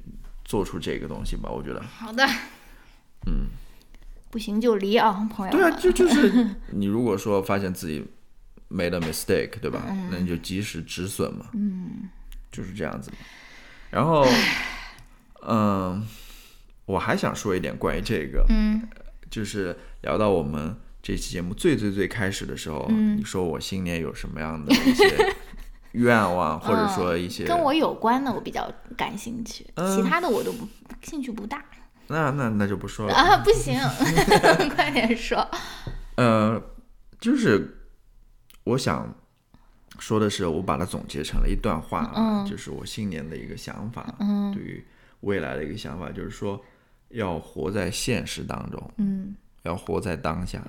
[0.46, 1.50] 做出这个东西吧。
[1.50, 2.24] 我觉得，好的，
[3.26, 3.48] 嗯，
[4.30, 5.52] 不行就离啊，朋友。
[5.52, 8.06] 对啊，就就是 你如果说发现自己
[8.70, 9.82] made a mistake，对吧？
[9.90, 10.10] 嗯。
[10.12, 12.08] 那你就及时止损嘛，嗯，
[12.52, 13.12] 就是这样子。
[13.90, 14.24] 然后，
[15.42, 16.08] 嗯，
[16.86, 18.88] 我还想说一点关于这个，嗯。
[19.30, 23.18] 就是聊到我们这期节目最最最开始的时候，嗯。
[23.18, 25.36] 你说我新年有什么样的一些
[25.94, 29.96] 愿望，或者说一些跟我有关的我比较感兴趣，嗯。
[29.96, 30.68] 其他的我都不
[31.02, 31.64] 兴趣不大。
[32.08, 33.14] 那那那就不说了。
[33.14, 33.78] 啊，不行，
[34.76, 35.46] 快点说，
[36.16, 36.62] 呃，
[37.20, 37.90] 就是
[38.64, 39.14] 我想
[40.00, 42.46] 说的是，我把它总结成了一段话啊，嗯。
[42.46, 44.54] 就是我新年的一个想法，嗯。
[44.54, 44.86] 对于
[45.22, 46.64] 未来的一个想法，就是说
[47.10, 50.62] 要活在现实当中，嗯，要活在当下。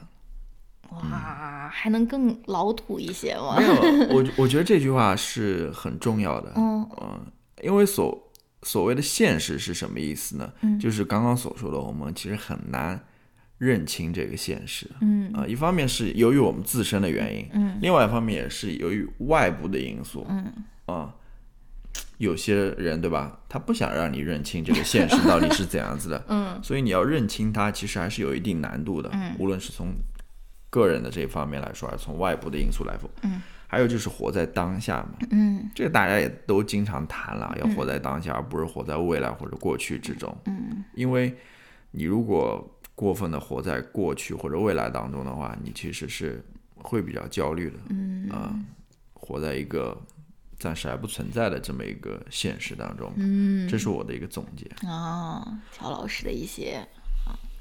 [0.90, 3.64] 哇，还能更老土一些吗没？
[3.64, 3.74] 有，
[4.14, 7.20] 我我觉得这句话是很重要的，嗯嗯，
[7.62, 8.30] 因为所
[8.62, 10.52] 所谓的现实是什么意思呢？
[10.62, 13.00] 嗯就是刚刚所说的，我们其实很难
[13.58, 14.90] 认清这个现实。
[15.00, 20.52] 嗯啊、一方面是由于我们自身的原因，嗯另外一方面也是由于外部的因素，嗯
[20.86, 21.14] 啊、
[22.18, 23.40] 有些人对吧？
[23.48, 29.10] 他不想让你认清这个现实到底是怎样子的， 嗯所以你要认清它，其实还是有一定难度的。
[29.12, 29.88] 嗯无论是从
[30.70, 40.36] 个人的这一方面来说，还是从外部的因素来说，嗯，还有就是活在当下嘛，嗯这个大家也都经常谈了，要活在当下，而不是活在未来或者过去之中。
[40.46, 41.34] 嗯因为
[41.90, 46.44] 你如果过分的活在过去或者未来当中的话，你其实是
[46.74, 47.76] 会比较焦虑的。
[47.88, 48.54] 嗯啊、
[49.14, 49.96] 活在一个
[50.58, 54.66] 暂时还不存在的这么一个现实当中，嗯这是我的一个总结。
[54.86, 56.97] 啊，乔老师的一些啊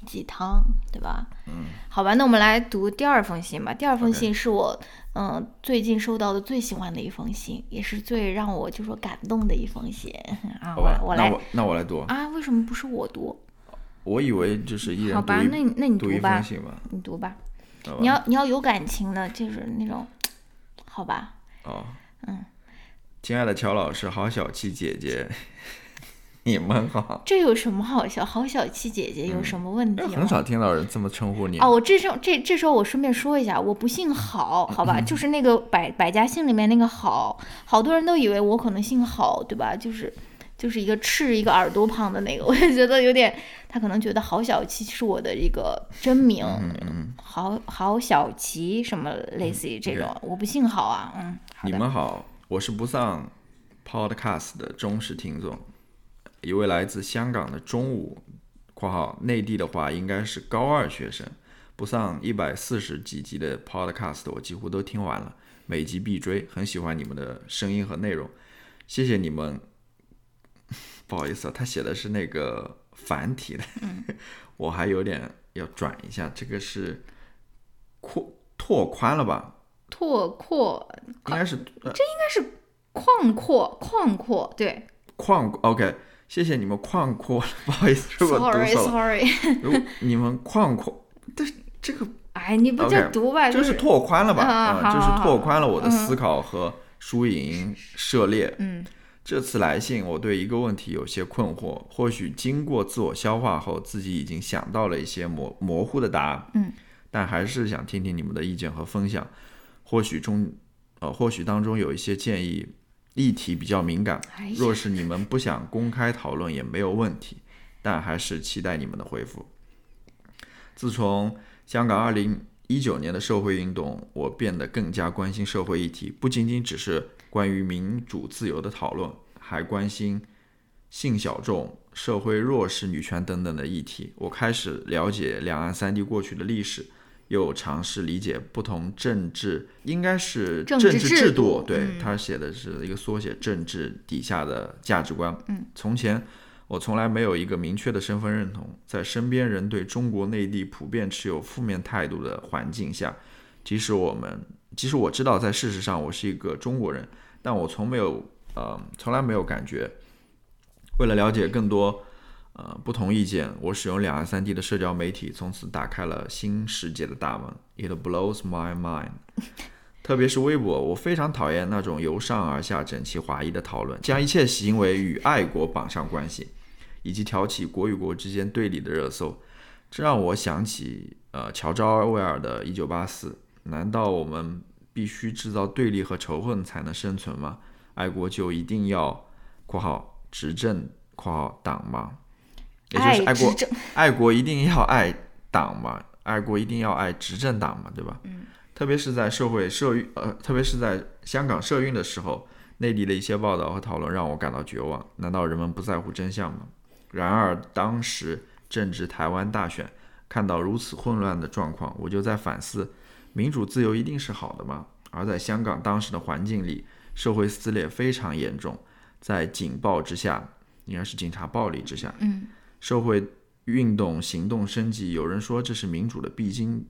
[0.06, 1.26] 鸡汤，对吧？
[1.46, 3.72] 嗯，好吧，那我们来读第二封信吧。
[3.74, 4.78] 第二封信是我
[5.14, 10.12] 嗯、最近收到的最喜欢的一封信，也是最让我就说感动的一封信
[10.62, 10.74] 啊。
[10.74, 12.00] 好吧，我我来那我那我来读。
[12.08, 13.36] 啊，为什么不是我读？
[14.04, 16.42] 我以为就是一人好吧，那你那你读吧。
[16.90, 17.36] 你读吧
[18.00, 20.06] 你要你要有感情的，就是那种，
[20.84, 21.34] 好吧？
[21.64, 21.84] 哦，
[22.26, 22.44] 嗯，
[23.22, 25.28] 亲爱的乔老师，好小气姐姐，
[26.48, 27.20] 你们好。
[27.26, 28.24] 这有什么好笑？
[28.24, 31.58] 好小气姐姐有什么问题很少听到人这么称呼你。
[31.58, 34.98] 哦，我这时候这这时候我顺便说一下，我不姓郝，好吧？
[34.98, 37.36] 就是那个百百家姓里面那个郝，
[37.66, 39.76] 好多人都以为我可能姓郝，对吧？
[39.76, 40.10] 就是
[40.56, 43.34] 就是一个赤一个耳朵旁的那个， 我也觉得有点，
[43.68, 53.30] 他可能觉得郝小七是我的一个真名，嗯嗯，郝郝小琪什么类似于这种，我不姓郝啊，嗯，你，们好，我是不丧
[53.88, 55.56] Podcast 的忠实听众，
[56.42, 58.18] 一位来自香港的中午
[58.74, 61.26] （括号内地的话应该是高二学生）。
[61.76, 65.36] 不上一百四十几集的 Podcast 我几乎都听完了，
[65.66, 68.28] 每集必追，很喜欢你们的声音和内容，
[68.86, 69.60] 谢谢你们。
[71.06, 73.64] 不好意思啊，他写的是那个繁体的，
[74.58, 77.02] 我还有点要转一下，这个是
[78.00, 79.54] 扩拓宽了吧？
[79.88, 81.92] 拓阔应该是呃
[82.92, 84.86] 旷阔旷阔，对
[85.16, 85.94] 旷 OK，
[86.28, 89.22] 谢谢你们旷阔，不好意思， 如果读错了，sorry，
[89.62, 91.04] 如果你们旷阔，
[91.34, 94.42] 但是这个哎，你不就读吧，就是是拓宽了吧？
[94.44, 98.54] 啊啊，就是拓宽了我的嗯思考和输赢涉猎。
[98.58, 98.84] 嗯
[99.24, 106.46] 这次来信，我对一个问题有些困惑，或许经过自我消化后，自己已经想到了一些模模糊的答案。
[106.54, 106.72] 嗯，
[107.10, 109.26] 但还是想听听你们的意见和分享。
[109.84, 110.50] 或许中，
[111.00, 112.66] 呃，或许当中有一些建议，
[113.18, 114.20] 议题比较敏感
[114.56, 117.38] 若是你们不想公开讨论也没有问题，
[117.82, 119.44] 但还是期待你们的回复。
[120.76, 129.10] 自从香港二零一九年的社会运动，我变得更加关心社会议题，不仅仅只是关于民主自由的讨论，
[129.40, 130.22] 还关心
[130.88, 134.12] 性小众、社会弱势、女权等等的议题。
[134.14, 136.86] 我开始了解两岸三地过去的历史，
[137.28, 145.36] 又尝试理解不同政治，应该是政治制度对、嗯他写的是一个缩写，政治底下的价值观。
[145.48, 146.26] 嗯，从前
[146.66, 153.16] 我从来没有一个明确的身份认同，在身边人对中国内地普遍持有负面态度的环境下，
[153.62, 154.40] 即使我们，
[154.76, 157.06] 即使我知道在事实上我是一个中国人，
[157.42, 158.22] 但我从没有，
[158.54, 159.90] 呃，从来没有感觉。
[160.98, 162.04] 为了了解更多，
[162.58, 167.48] 呃，不同意见，我使用两岸三地的社交媒体，从此打开了新世界的大门。
[167.76, 169.12] It blows my mind。
[170.02, 176.48] 特别是微博，我非常讨厌那种由上而下整齐划一的讨论，将一切行为与爱国绑上关系，
[177.02, 179.40] 以及挑起国与国之间对立的热搜。
[179.88, 183.30] 这让我想起，呃，乔治·奥威尔的《一九八四》。
[183.70, 184.60] 难道我们
[184.92, 187.58] 必须制造对立和仇恨才能生存吗？
[187.94, 189.28] 爱国就一定要
[189.66, 192.18] （括号执政）（括号党吗？
[192.90, 193.54] 也就是爱国
[193.94, 195.14] 爱国一定要爱
[195.50, 198.18] 党嘛，爱国一定要爱执政党嘛，对吧？
[198.24, 198.46] 嗯。
[198.74, 205.04] 特别是在社会社运，呃，特别是在香港社运的时候，内地的一些报道和讨论让我感到绝望。
[205.16, 206.60] 难道人们不在乎真相吗？
[207.10, 209.90] 然而，当时正值台湾大选，
[210.28, 212.92] 看到如此混乱的状况，我就在反思：
[213.32, 214.86] 民主自由一定是好的吗？
[215.10, 216.86] 而在香港当时的环境里，
[217.16, 218.78] 社会撕裂非常严重，
[219.20, 220.46] 在警暴之下，
[220.84, 222.46] 应该是警察暴力之下，嗯
[222.80, 223.26] 社会
[223.64, 226.86] 运动行动升级，有人说这是民主的必经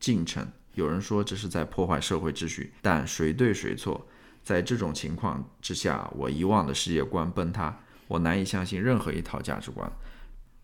[0.00, 4.06] 进程，有人说这是在破坏社会秩序，但谁对谁错？
[4.42, 9.88] 在这种情况之下，我以往的世界观崩塌，我难以相信任何一套价值观，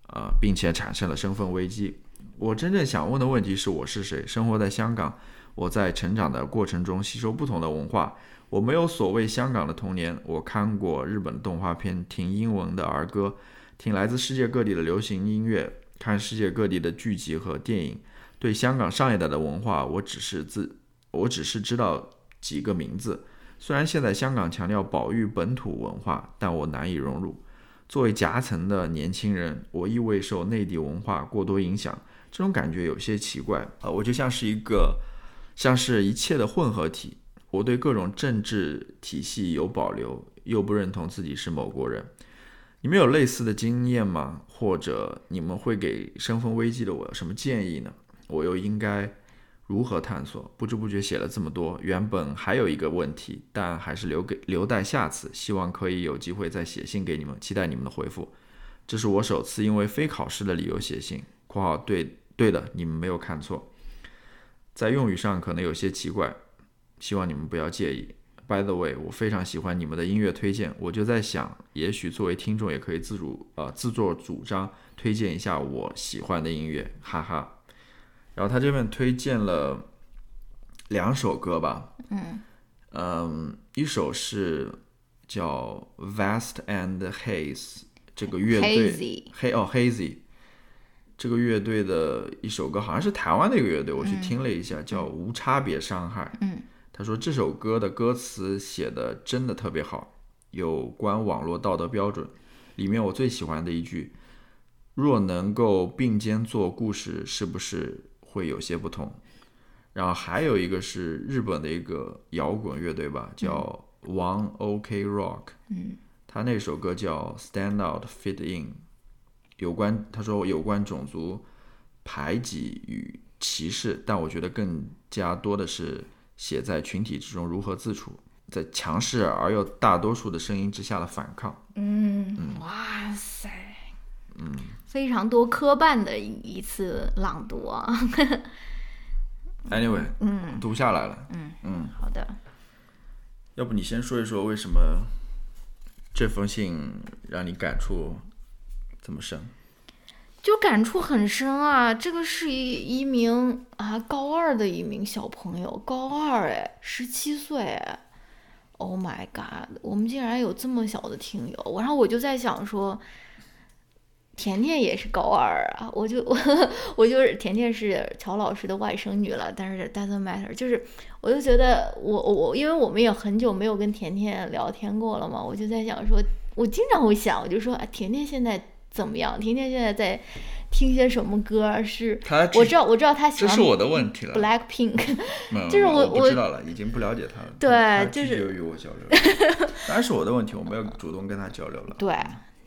[0.09, 2.01] 呃，并且产生了身份危机。
[2.39, 4.27] 我真正想问的问题是我是谁？
[4.27, 5.17] 生活在香港，
[5.55, 8.17] 我在成长的过程中吸收不同的文化，
[8.49, 10.19] 我没有所谓香港的童年。
[10.25, 13.37] 我看过日本的动画片，听英文的儿歌，
[13.79, 18.01] 听来自世界各地的流行音乐，看世界各地的剧集和电影。
[18.41, 20.79] 对香港上一代的文化，我只是自，
[21.13, 22.11] 我只是知道
[22.41, 23.25] 几个名字，
[23.57, 27.41] 虽然现在香港强调保育本土文化，但我难以融入。
[27.89, 31.97] 作为夹层的年轻人，我亦未受内地文化过多影响，
[32.33, 33.89] 这种感觉有些奇怪啊！
[33.89, 34.99] 我就像是一个，
[35.55, 37.19] 像是一切的混合体。
[37.51, 42.05] 我对各种政治体系有保留，又不认同自己是某国人。
[42.81, 44.43] 你们有类似的经验吗？
[44.47, 47.93] 或者你们会给身份危机的我有什么建议呢？
[48.29, 49.13] 我又应该
[49.67, 50.49] 如何探索？
[50.57, 58.33] 不知不觉写了这么多，原本还有一个问题，但还是留给留待下次，希望可以有机会再写信给你们，期待你们的回复。
[58.87, 63.73] 这是我首次因为非考试的理由写信（括号对对的，你们没有看错），
[64.73, 66.37] 在用语上可能有些奇怪，
[67.01, 68.15] 希望你们不要介意。
[68.49, 77.61] By the way，我非常喜欢你们的音乐推荐，我就在想，也许作为听众也可以自主呃自作主张推荐一下我喜欢的音乐，哈哈。
[78.35, 79.91] 然后他这边推荐了
[80.89, 82.41] 两首歌吧，嗯。
[82.93, 84.73] 嗯，一首是
[85.27, 87.83] 叫 Vast and Haze
[88.17, 90.17] 这个乐队 Hazy 黑哦 Hazy
[91.19, 96.33] 这个乐队的一首歌，好像是台湾的一个乐队，我去听了一下，叫无差别伤害。
[96.41, 96.48] 嗯
[96.99, 100.19] 他说这首歌的歌词写的真的特别好，
[100.51, 102.29] 有关网络道德标准。
[102.75, 104.13] 里面我最喜欢的一句
[104.97, 109.15] ：“若能够并肩做故事，是不是会有些不同？”
[109.95, 115.97] 然后还有一个是日本的一个摇滚乐队吧，叫 One OK Rock，嗯
[116.27, 118.67] 他那首歌叫《Stand Out Fit In》，
[119.59, 121.45] 有关他说有关种族
[122.03, 126.03] 排挤与歧视，但我觉得更加多的是
[126.39, 128.19] 写在群体之中如何自处，
[128.51, 131.55] 在强势而又大多数的声音之下的反抗。
[131.75, 133.51] 嗯，哇塞，
[134.37, 134.51] 嗯，
[134.87, 137.85] 非常多科办的一一次朗读啊。
[139.69, 141.27] Anyway，嗯读下来了。
[141.35, 142.27] 嗯嗯，好的，
[143.57, 145.03] 要不你先说一说为什么
[146.15, 146.95] 这封信
[147.29, 148.17] 让你感触
[149.03, 149.41] 这么深？
[150.43, 151.93] 就感触很深啊。
[151.93, 157.81] 这个是一一名啊高二的一名小朋友，高二哎，十七岁。
[158.81, 159.69] Oh my god！
[159.83, 162.97] 我们竟然有这么小的听友，然后我就在想说，
[164.37, 166.37] 甜甜也是高二啊，我就我
[166.95, 170.81] 我就是甜甜是乔老师的外甥女了，但是 doesn't matter，就是
[171.21, 176.23] 我就觉得我我，因为我们也很久没有跟甜甜聊天过了嘛，我就在想说，
[176.55, 178.63] 我经常会想，我就说啊，甜甜现在
[178.99, 179.39] 怎么样？
[179.39, 180.21] 婷婷现在在
[180.73, 181.81] 听些什么歌？
[181.85, 184.35] 是他我知道我知道他喜欢这是我的问题了。
[184.35, 185.17] Black Pink，
[185.71, 187.49] 就是我我知道了，已经不了解他了。
[187.61, 189.19] 对就是拒绝与我交流，
[189.87, 191.95] 当然是我的问题，我没有主动跟他交流了。
[191.97, 192.13] 对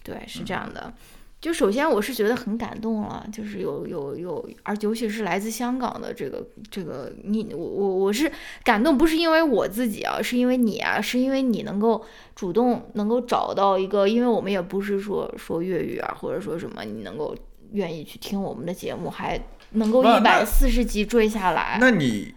[0.03, 0.93] 对，是这样的。
[1.41, 8.31] 就首先我是觉得很感动了，就是有有有，而尤其是来自香港的这个这个你我我我是
[8.63, 17.35] 感动，不是因为我自己啊，是因为你啊，是因为你能够主动能够找到一个，因为我们也不是说说粤语啊，或者说什么，你能够
[17.71, 21.79] 愿意去听我们的节目，还能够一百四十集追下来。
[21.81, 22.35] 那你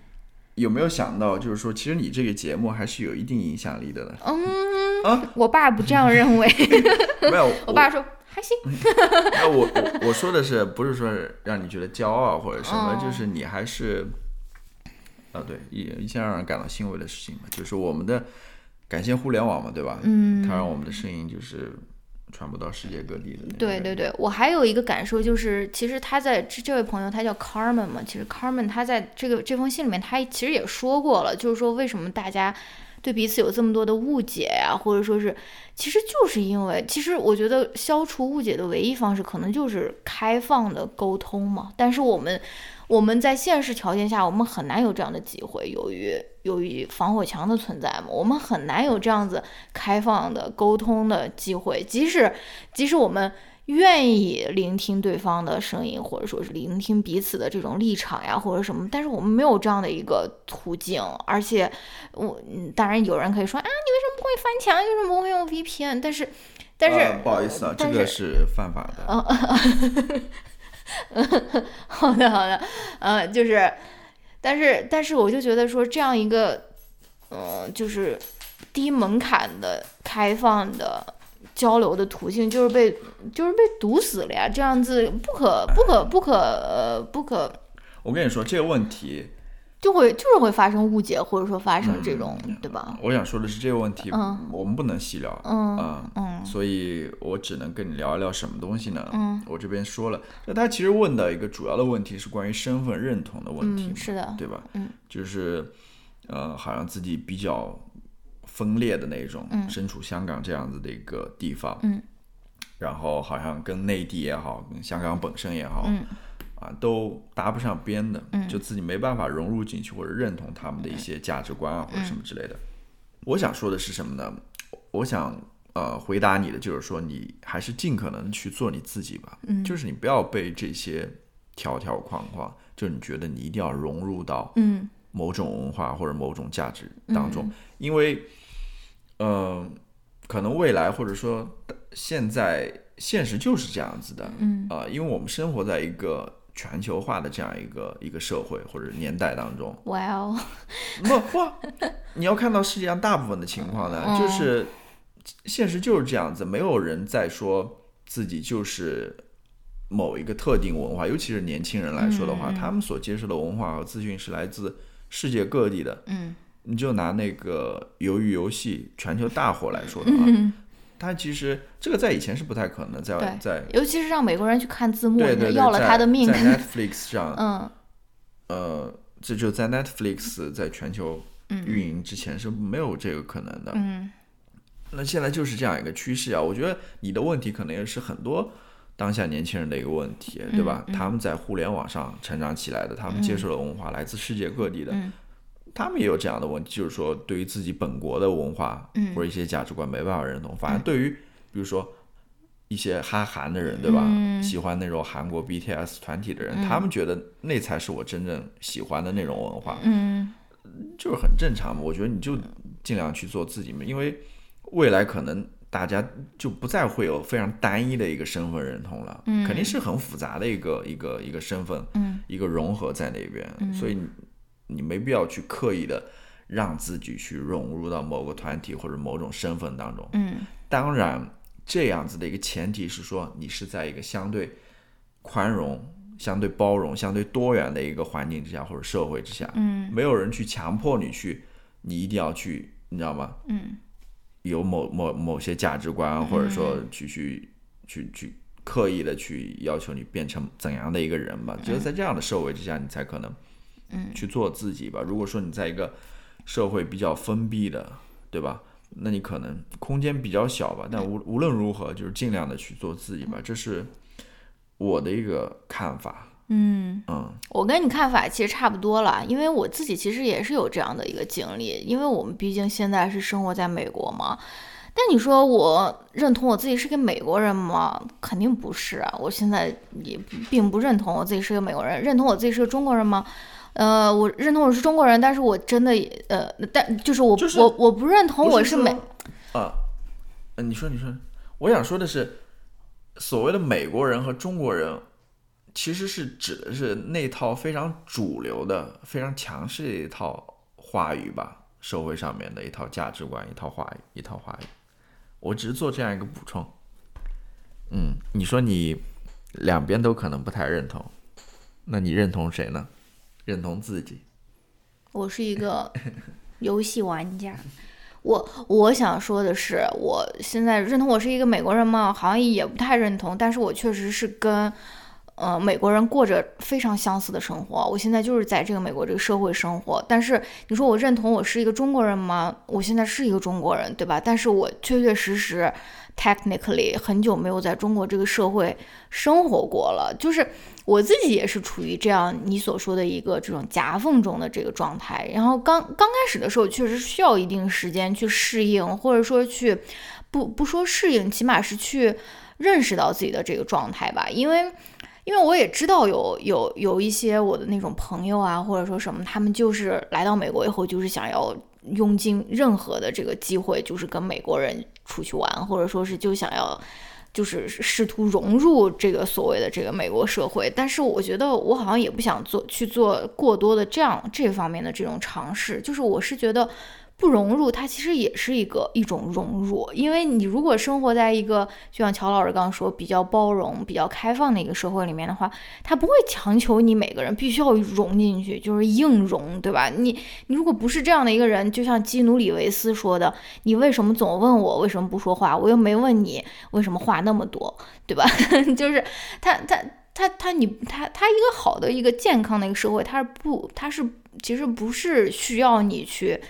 [0.54, 4.14] 有没有想到，就是说，其实你这个节目还是有一定影响力的呢？
[4.24, 6.48] 嗯，啊我爸不这样认为，
[7.30, 8.02] 没有， 我爸说
[8.34, 8.56] 还行。
[9.32, 11.10] 那我我我说的是，不是说
[11.44, 14.06] 让你觉得骄傲或者什么，哦就是你还是，
[15.32, 18.24] 啊，对，一一件让人感到欣慰的事情嘛，就是我们的
[18.88, 20.00] 感谢互联网嘛，对吧？
[20.02, 21.72] 嗯它让我们的声音就是
[22.32, 23.54] 传播到世界各地的。
[23.56, 32.54] 对对对，我还有一个感受就是，其实他在这这位朋友他叫 Carmen 嘛，其实 Carmen 他在这个这封信里面，他其实也说过了，就是说为什么大家
[33.04, 35.36] 对彼此有这么多的误解呀、或者说是，
[35.76, 42.40] 其实就是因为，其实我觉得消除误解的唯一方式可能就是开放的沟通嘛，但是我们。
[42.86, 49.42] 我们在现实条件下，我们很难有这样的机会，由于由于防火墙的存在嘛，我们很难有这样子
[49.72, 51.82] 开放的沟通的机会。
[51.82, 52.30] 即使
[52.74, 53.32] 即使我们
[53.66, 61.02] 愿意聆听对方的声音，或者说是聆听彼此的这种立场呀，或者什么，但是我们没有这样的一个途径。
[61.26, 61.70] 而且，
[62.12, 64.76] 我嗯当然有人可以说啊，你为什么不会翻墙？
[64.76, 66.00] 为什么不会用 VPN？
[66.00, 66.28] 但是，
[66.76, 69.04] 但是、呃不好意思啊，这个是是犯法的。
[69.08, 69.24] 嗯
[71.88, 72.60] 好的，好的，
[72.98, 73.72] 呃，就是，
[74.42, 76.62] 但是，但是，我就觉得说这样一个，
[77.30, 78.18] 嗯、就是
[78.74, 81.04] 低门槛的、开放的
[81.54, 82.98] 交流的途径，就是被，
[83.32, 84.48] 就是被堵死了呀。
[84.48, 87.52] 这样子不可、不可、不可、呃、不可，
[88.02, 89.28] 我跟你说这个问题，
[89.80, 92.98] 就会就是会发生误解，或者说发生这种，对吧？
[93.02, 95.40] 我想说的是这个问题，嗯我们不能细聊。
[95.44, 99.08] 嗯啊嗯所以我只能跟你聊一聊什么东西呢？
[99.12, 104.62] 嗯我这边说了，那他其实问的一个主要的问题是关于身份认同的问题，嗯，是的，对吧？
[104.74, 105.72] 嗯，就是
[106.26, 107.78] 呃，好像自己比较
[108.54, 109.68] 分裂的那种，嗯。
[109.68, 112.00] 身处香港这样子的一个地方，嗯。
[112.78, 116.06] 然后好像跟内地也好，跟香港本身也好，嗯。
[116.60, 118.48] 啊，都搭不上边的，嗯。
[118.48, 122.56] 就自己没办法融入进去或者认同他们的一些价值观啊，或者什么之类的。
[123.24, 124.32] 我想说的是什么呢？
[124.92, 125.36] 我想
[125.72, 129.64] 呃回答你的就是说，你还是尽可能去做你自己吧，嗯。
[129.64, 131.10] 就是你不要被这些
[131.56, 134.88] 条条框框，就你觉得你一定要融入到嗯。
[135.16, 137.48] 某种文化或者某种价值当中，
[137.78, 138.20] 因为，
[139.24, 139.70] 呃，
[140.26, 141.48] 可能未来或者说
[141.92, 144.66] 现在现实就是这样子的，嗯。
[144.68, 150.38] 啊、因为我们生活在一个全球化的这样一个一个社会或者年代当中，哇哦，
[151.02, 151.54] 不哇，
[152.14, 154.20] 你要看到世界上大部分的情况呢，嗯。
[154.20, 154.66] 就是
[155.46, 159.16] 现实就是这样子，没有人在说自己就是
[159.88, 162.56] 某一个特定文化，尤其是年轻人来说的话，嗯嗯。
[162.56, 164.76] 他们所接受的文化和资讯是来自
[165.08, 166.02] 世界各地的。
[166.06, 170.52] 嗯你就拿那个鱿鱼游戏全球大火来说的话，嗯，
[170.98, 176.26] 它其实这个在以前是不太可能的，在在尤其是让美国人去看字幕，对对对，要了他的命。
[176.26, 177.70] 在 Netflix 上，嗯
[178.48, 183.72] 呃，这就在 Netflix 在全球嗯运营之前是没有这个可能的。
[183.74, 184.10] 嗯
[184.96, 188.52] 那现在就是这样一个趋势啊，我觉得你的问题可能也是很多
[188.94, 190.84] 当下年轻人的一个问题，对吧？
[190.86, 195.12] 嗯他们在互联网上成长起来的，他们接受的文化来自世界各地的，嗯
[195.74, 199.14] 他们也有这样的问题，就是说对于自己本国的文化嗯。
[199.14, 201.10] 或者一些价值观没办法认同，反而对于
[201.52, 201.92] 比如说
[202.68, 204.02] 一些哈韩的人，对吧？
[204.04, 204.42] 嗯。
[204.42, 210.32] 喜欢那种韩国 BTS 团体的人，他们觉得那才是我真正喜欢的那种文化，嗯。
[210.96, 211.82] 就是很正常嘛。
[211.82, 212.38] 我觉得你就
[212.82, 214.18] 尽量去做自己嘛，因为
[214.72, 216.02] 未来可能大家
[216.38, 219.44] 就不再会有非常单一的一个身份认同了，嗯。
[219.44, 222.20] 肯定是很复杂的一个一个一个身份，嗯。
[222.26, 223.98] 一个融合在那边，所以
[224.66, 226.02] 你你没必要去刻意的
[226.46, 230.08] 让自己去融入到某个团体或者某种身份当中。
[230.12, 230.36] 嗯
[230.68, 231.28] 当然，
[231.64, 234.50] 这样子的一个前提是说，你是在一个相对
[235.22, 235.80] 宽容、
[236.18, 241.44] 相对包容、相对多元的一个环境之下或者社会之下，嗯没有人去强迫你去，
[241.82, 243.36] 你一定要去，你知道吗？
[243.48, 243.76] 嗯
[244.42, 247.48] 有某某某些价值观，或者说去去
[247.86, 251.56] 去去刻意的去要求你变成怎样的一个人吧。
[251.64, 253.34] 只有在这样的社会之下，你才可能
[253.90, 255.00] 嗯去做自己吧。
[255.06, 255.94] 如果说你在一个
[256.44, 257.92] 社会比较封闭的，
[258.30, 258.60] 对吧？
[258.96, 263.38] 那你可能空间比较小吧，但无无论如何，就是尽量的去做自己吧。
[263.42, 263.84] 这是
[264.78, 266.28] 我的一个看法。
[266.48, 274.38] 嗯，嗯我跟你看法其实差不多了，因为我自己其实也是有这样的一个经历，因为我们毕竟现在是生活在美国嘛。
[274.96, 278.00] 但你说我认同我自己是个美国人吗？
[278.20, 279.12] 肯定不是啊！
[279.18, 279.74] 我现在
[280.04, 280.16] 也
[280.48, 283.26] 并不认同我自己是个美国人，认同我自己是个中国人吗？
[283.74, 288.90] 呃，我认同我是中国人，但是我真的也呃，但就是我、就是我我不认同我是美，
[289.52, 289.74] 说啊，
[290.56, 291.12] 呃你说你说，
[291.58, 292.38] 我想说的是，
[293.16, 295.00] 所谓的美国人和中国人，
[295.74, 304.64] 其实是指的是那套非常主流的、非常强势的一套话语吧，社会上面的一套价值观、一套话语、一套话语。
[305.40, 306.64] 我只是做这样一个补充。
[307.90, 308.96] 嗯，你说你
[309.52, 311.04] 两边都可能不太认同，
[311.86, 312.86] 那你认同谁呢？
[313.44, 314.22] 认同自己。
[315.12, 315.92] 我是一个
[316.58, 317.54] 游戏玩家。
[318.22, 322.10] 我我想说的是，我现在认同我是一个美国人吗？
[322.10, 324.72] 好像也不太认同，但是我确实是跟
[325.34, 327.86] 呃美国人过着非常相似的生活。
[327.86, 332.56] 我现在就是在这个美国这个社会生活，但是你说我认同我是一个中国人吗？
[332.64, 334.18] 我现在是一个中国人，对吧？
[334.18, 335.70] 但是我确确实实
[336.16, 338.74] technically 很久没有在中国这个社会
[339.10, 340.48] 生活过了，就是
[340.84, 345.30] 我自己也是处于这样你所说的一个这种夹缝中的这个状态。
[345.34, 349.78] 然后刚刚开始的时候，确实需要一定时间去适应，或者说去
[350.30, 352.14] 不不说适应，起码是去
[352.58, 354.72] 认识到自己的这个状态吧，因为。
[355.24, 361.56] 因为我也知道有有有一些我的那种朋友啊，或者说什么，他们就是来到美国以后，就是想要
[361.92, 366.78] 用尽任何的这个机会，就是跟美国人出去玩，或者说是就想要
[367.34, 370.72] 就是试图融入这个所谓的这个美国社会。
[370.74, 376.66] 但是我觉得我好像也不想做去做过多的这样这方面的这种尝试，就是我是觉得。
[377.16, 385.50] 不融入，它其实也是一个一种融入，因为你如果生活在一个就像乔老师刚刚说比较包容、比较开放的一个社会里面的话，
[385.82, 389.88] 它不会强求你每个人必须要融进去，就是硬融，对吧？
[389.88, 395.56] 你你如果不是这样的一个人，就像基努里维斯说的，你为什么总问我为什么不说话？
[395.56, 397.74] 我又没问你为什么话那么多，
[398.06, 398.24] 对吧？
[398.76, 399.02] 就是
[399.40, 399.78] 他他
[400.12, 404.04] 他他你他他一个好的一个健康的一个社会，它是不它是
[404.42, 406.40] 其实不是需要你去。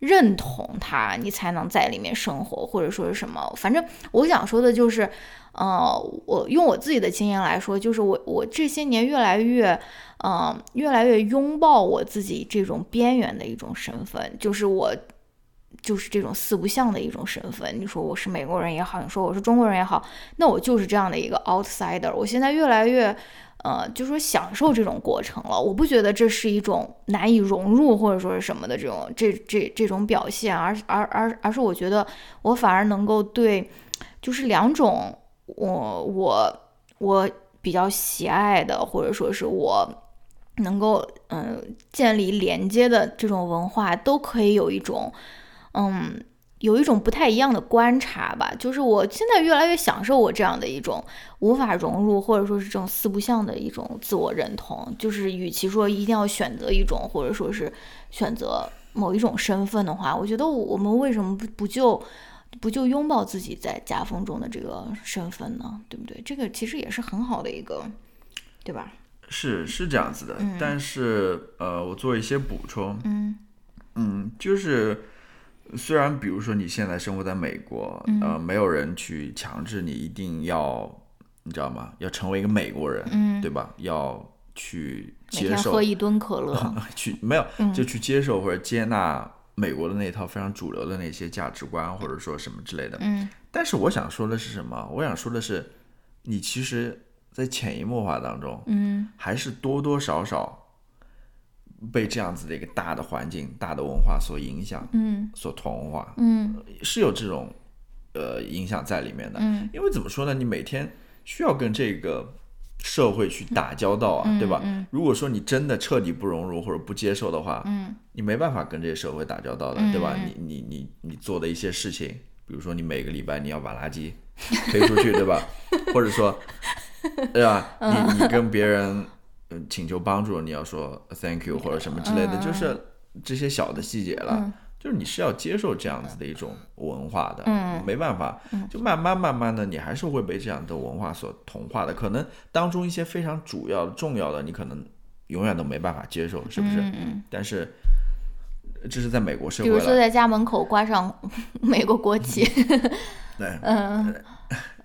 [0.00, 3.52] 认同它，你才能在里面生活，或者说是什么。
[3.56, 5.10] 反正我想说的就是，
[5.52, 9.78] 呃，我用我自己的经验来说，就是我我这些年越来越，
[10.24, 14.94] 嗯，越来越拥抱我自己这种边缘的一种身份，就是我
[15.82, 17.74] 就是这种四不像的一种身份。
[17.78, 20.04] 你说我是美国人也好，你说我是中国人也好，
[20.36, 22.14] 那我就是这样的一个 outsider。
[22.14, 23.16] 我现在越来越。
[23.64, 32.06] 呃，就说享受这种过程了，我不觉得这是一种难以融入或者说是什么的这种这这这种表现，而而而而是我觉得
[32.42, 33.68] 我反而能够对，
[34.22, 35.12] 就是两种
[35.46, 36.60] 我我
[36.98, 37.28] 我
[37.60, 39.88] 比较喜爱的或者说是我
[40.58, 45.12] 能够嗯建立连接的这种文化，都可以有一种
[45.72, 46.22] 嗯。
[46.60, 51.04] 有一种不太一样的观察吧，就是我现在越来越享受我这样的一种
[51.38, 54.92] 无法融入或者说是这种四不像的一种自我认同。
[54.98, 57.72] 就是与其说一定要选择一种，或者说是
[58.10, 62.02] 选择某一种身份的话，我觉得我们为什么不不就
[62.60, 65.80] 不就拥抱自己在夹缝中的这个身份呢？
[65.88, 66.20] 对不对？
[66.24, 67.84] 这个其实也是很好的一个，
[68.64, 68.92] 对吧？
[69.28, 73.38] 是是这样子的，但是呃，我做一些补充，嗯
[73.94, 75.04] 嗯，就是。
[75.76, 80.90] 虽然，比如说你现在生活在美国，呃，没有人去强制你一定要，
[81.42, 81.92] 你知道吗？
[81.98, 83.72] 要成为一个美国人，嗯对吧？
[83.78, 87.44] 要去接受喝一吨可乐， 去没有
[87.74, 92.96] 就去接受或者接纳美国的那套非常主流的那些价值观，或者说什么之类的。
[93.00, 93.28] 嗯。
[93.50, 94.88] 但是我想说的是什么？
[94.92, 95.70] 我想说的是，
[96.22, 97.00] 你其实，
[97.32, 100.66] 在潜移默化当中，嗯，还是多多少少。
[101.92, 107.54] 被这样子的一个大的环境、大的文化所影响，嗯，所同化，嗯，是有这种
[108.14, 110.34] 呃影响在里面的，嗯，因为怎么说呢？
[110.34, 110.92] 你每天
[111.24, 112.34] 需要跟这个
[112.82, 114.60] 社会去打交道啊，对吧？
[114.90, 120.16] 如果说你真的彻底不融入或者不接受的话，嗯，你没办法跟这个社会打交道的，对吧？
[120.16, 122.08] 你你你你做的一些事情，
[122.44, 124.10] 比如说你每个礼拜你要把垃圾
[124.72, 125.40] 推出去，对吧？
[125.94, 126.36] 或者说，
[127.32, 127.68] 对吧？
[127.80, 129.06] 你你跟别人。
[129.50, 132.78] 嗯，请求帮助，你要说 thank you 或者什么之类的，就是
[133.22, 134.52] 这些小的细节了。
[134.80, 138.40] 就是你是要接受这样子的一种文化的，嗯没办法，
[138.70, 141.92] 就慢慢慢慢的，你还是会被这样的文化所同化的。
[141.92, 144.86] 可能当中一些非常主要重要的，你可能
[145.26, 146.78] 永远都没办法接受，是不是？
[146.80, 147.74] 嗯但是
[148.88, 151.12] 这是在美国社会，比如说在家门口挂上
[151.60, 152.44] 美国国旗，
[153.36, 154.14] 对，嗯，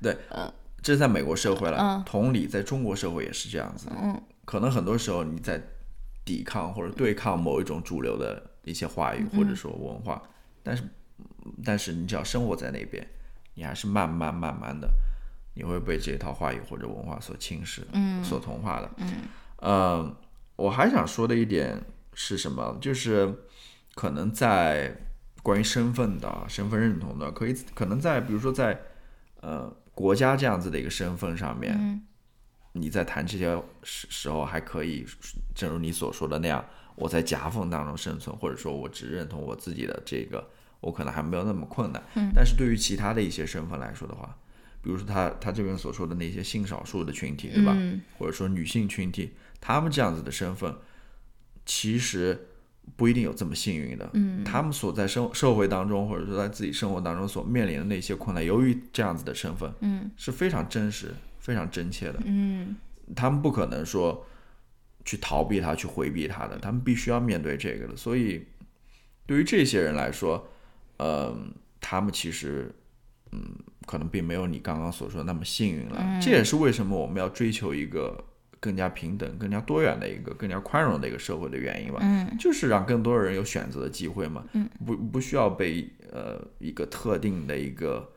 [0.02, 0.52] 对，嗯，
[0.82, 2.02] 这是在美国社会了。
[2.04, 3.90] 同理，在中国社会也是这样子。
[3.96, 4.20] 嗯。
[4.46, 5.62] 可能很多时候你在
[6.26, 10.22] 抵抗或者对抗某一种主流的一些话语或者说文化，
[10.62, 10.84] 但是
[11.64, 13.06] 但是你只要生活在那边，
[13.56, 14.90] 你还是慢慢慢慢的
[15.54, 19.14] 你会被这套话语或者文化所侵蚀，嗯，所同化的，嗯，
[19.58, 20.16] 呃，
[20.56, 21.82] 我还想说的一点
[22.14, 22.78] 是什么？
[22.80, 23.34] 就是
[23.96, 24.96] 可能在
[25.42, 28.80] 关于身份的身份认同的，可以可能在比如说在
[29.42, 32.02] 呃国家这样子的一个身份上面。
[32.74, 35.06] 你在谈这些时时候还可以，
[35.56, 36.66] 正如你所说的那样，
[36.96, 40.50] 我在夹缝当中生存，或者说我只认同我自己的这个，
[40.80, 42.04] 我可能还没有那么困难。
[42.16, 42.32] 嗯。
[42.36, 44.36] 但是对于其他的一些身份来说的话，
[44.82, 47.74] 比如说他他这边所说的那些性少数的群体，对吧？
[47.78, 48.02] 嗯。
[48.18, 50.76] 或者说女性群体，他们这样子的身份，
[51.66, 52.48] 其实
[52.96, 54.10] 不一定有这么幸运的。
[54.14, 54.44] 嗯。
[54.44, 61.14] 他们所在生社会当中，或者说在自己生活当中所面临的那些困难，由于这样子的身份，嗯，是非常真实。
[61.44, 62.74] 非常真切的，嗯，
[63.14, 64.26] 他们不可能说
[65.04, 67.98] 去逃避它、去回避它的，他们必须要面对这个的。
[67.98, 68.46] 所以，
[69.26, 70.48] 对于这些人来说，
[71.00, 72.74] 嗯，他们其实，
[73.34, 73.42] 嗯，
[73.86, 76.20] 可能并没有你刚刚所说的那么幸运了。
[76.22, 78.24] 这也是为什么我们要追求一个
[78.62, 82.00] 更加平等、更加多元的一个、更加宽容的一个社会的原因吧。
[82.02, 84.46] 嗯，就是让更多人有选择的机会嘛。
[84.54, 88.10] 嗯，不不需要被呃一个特定的一个。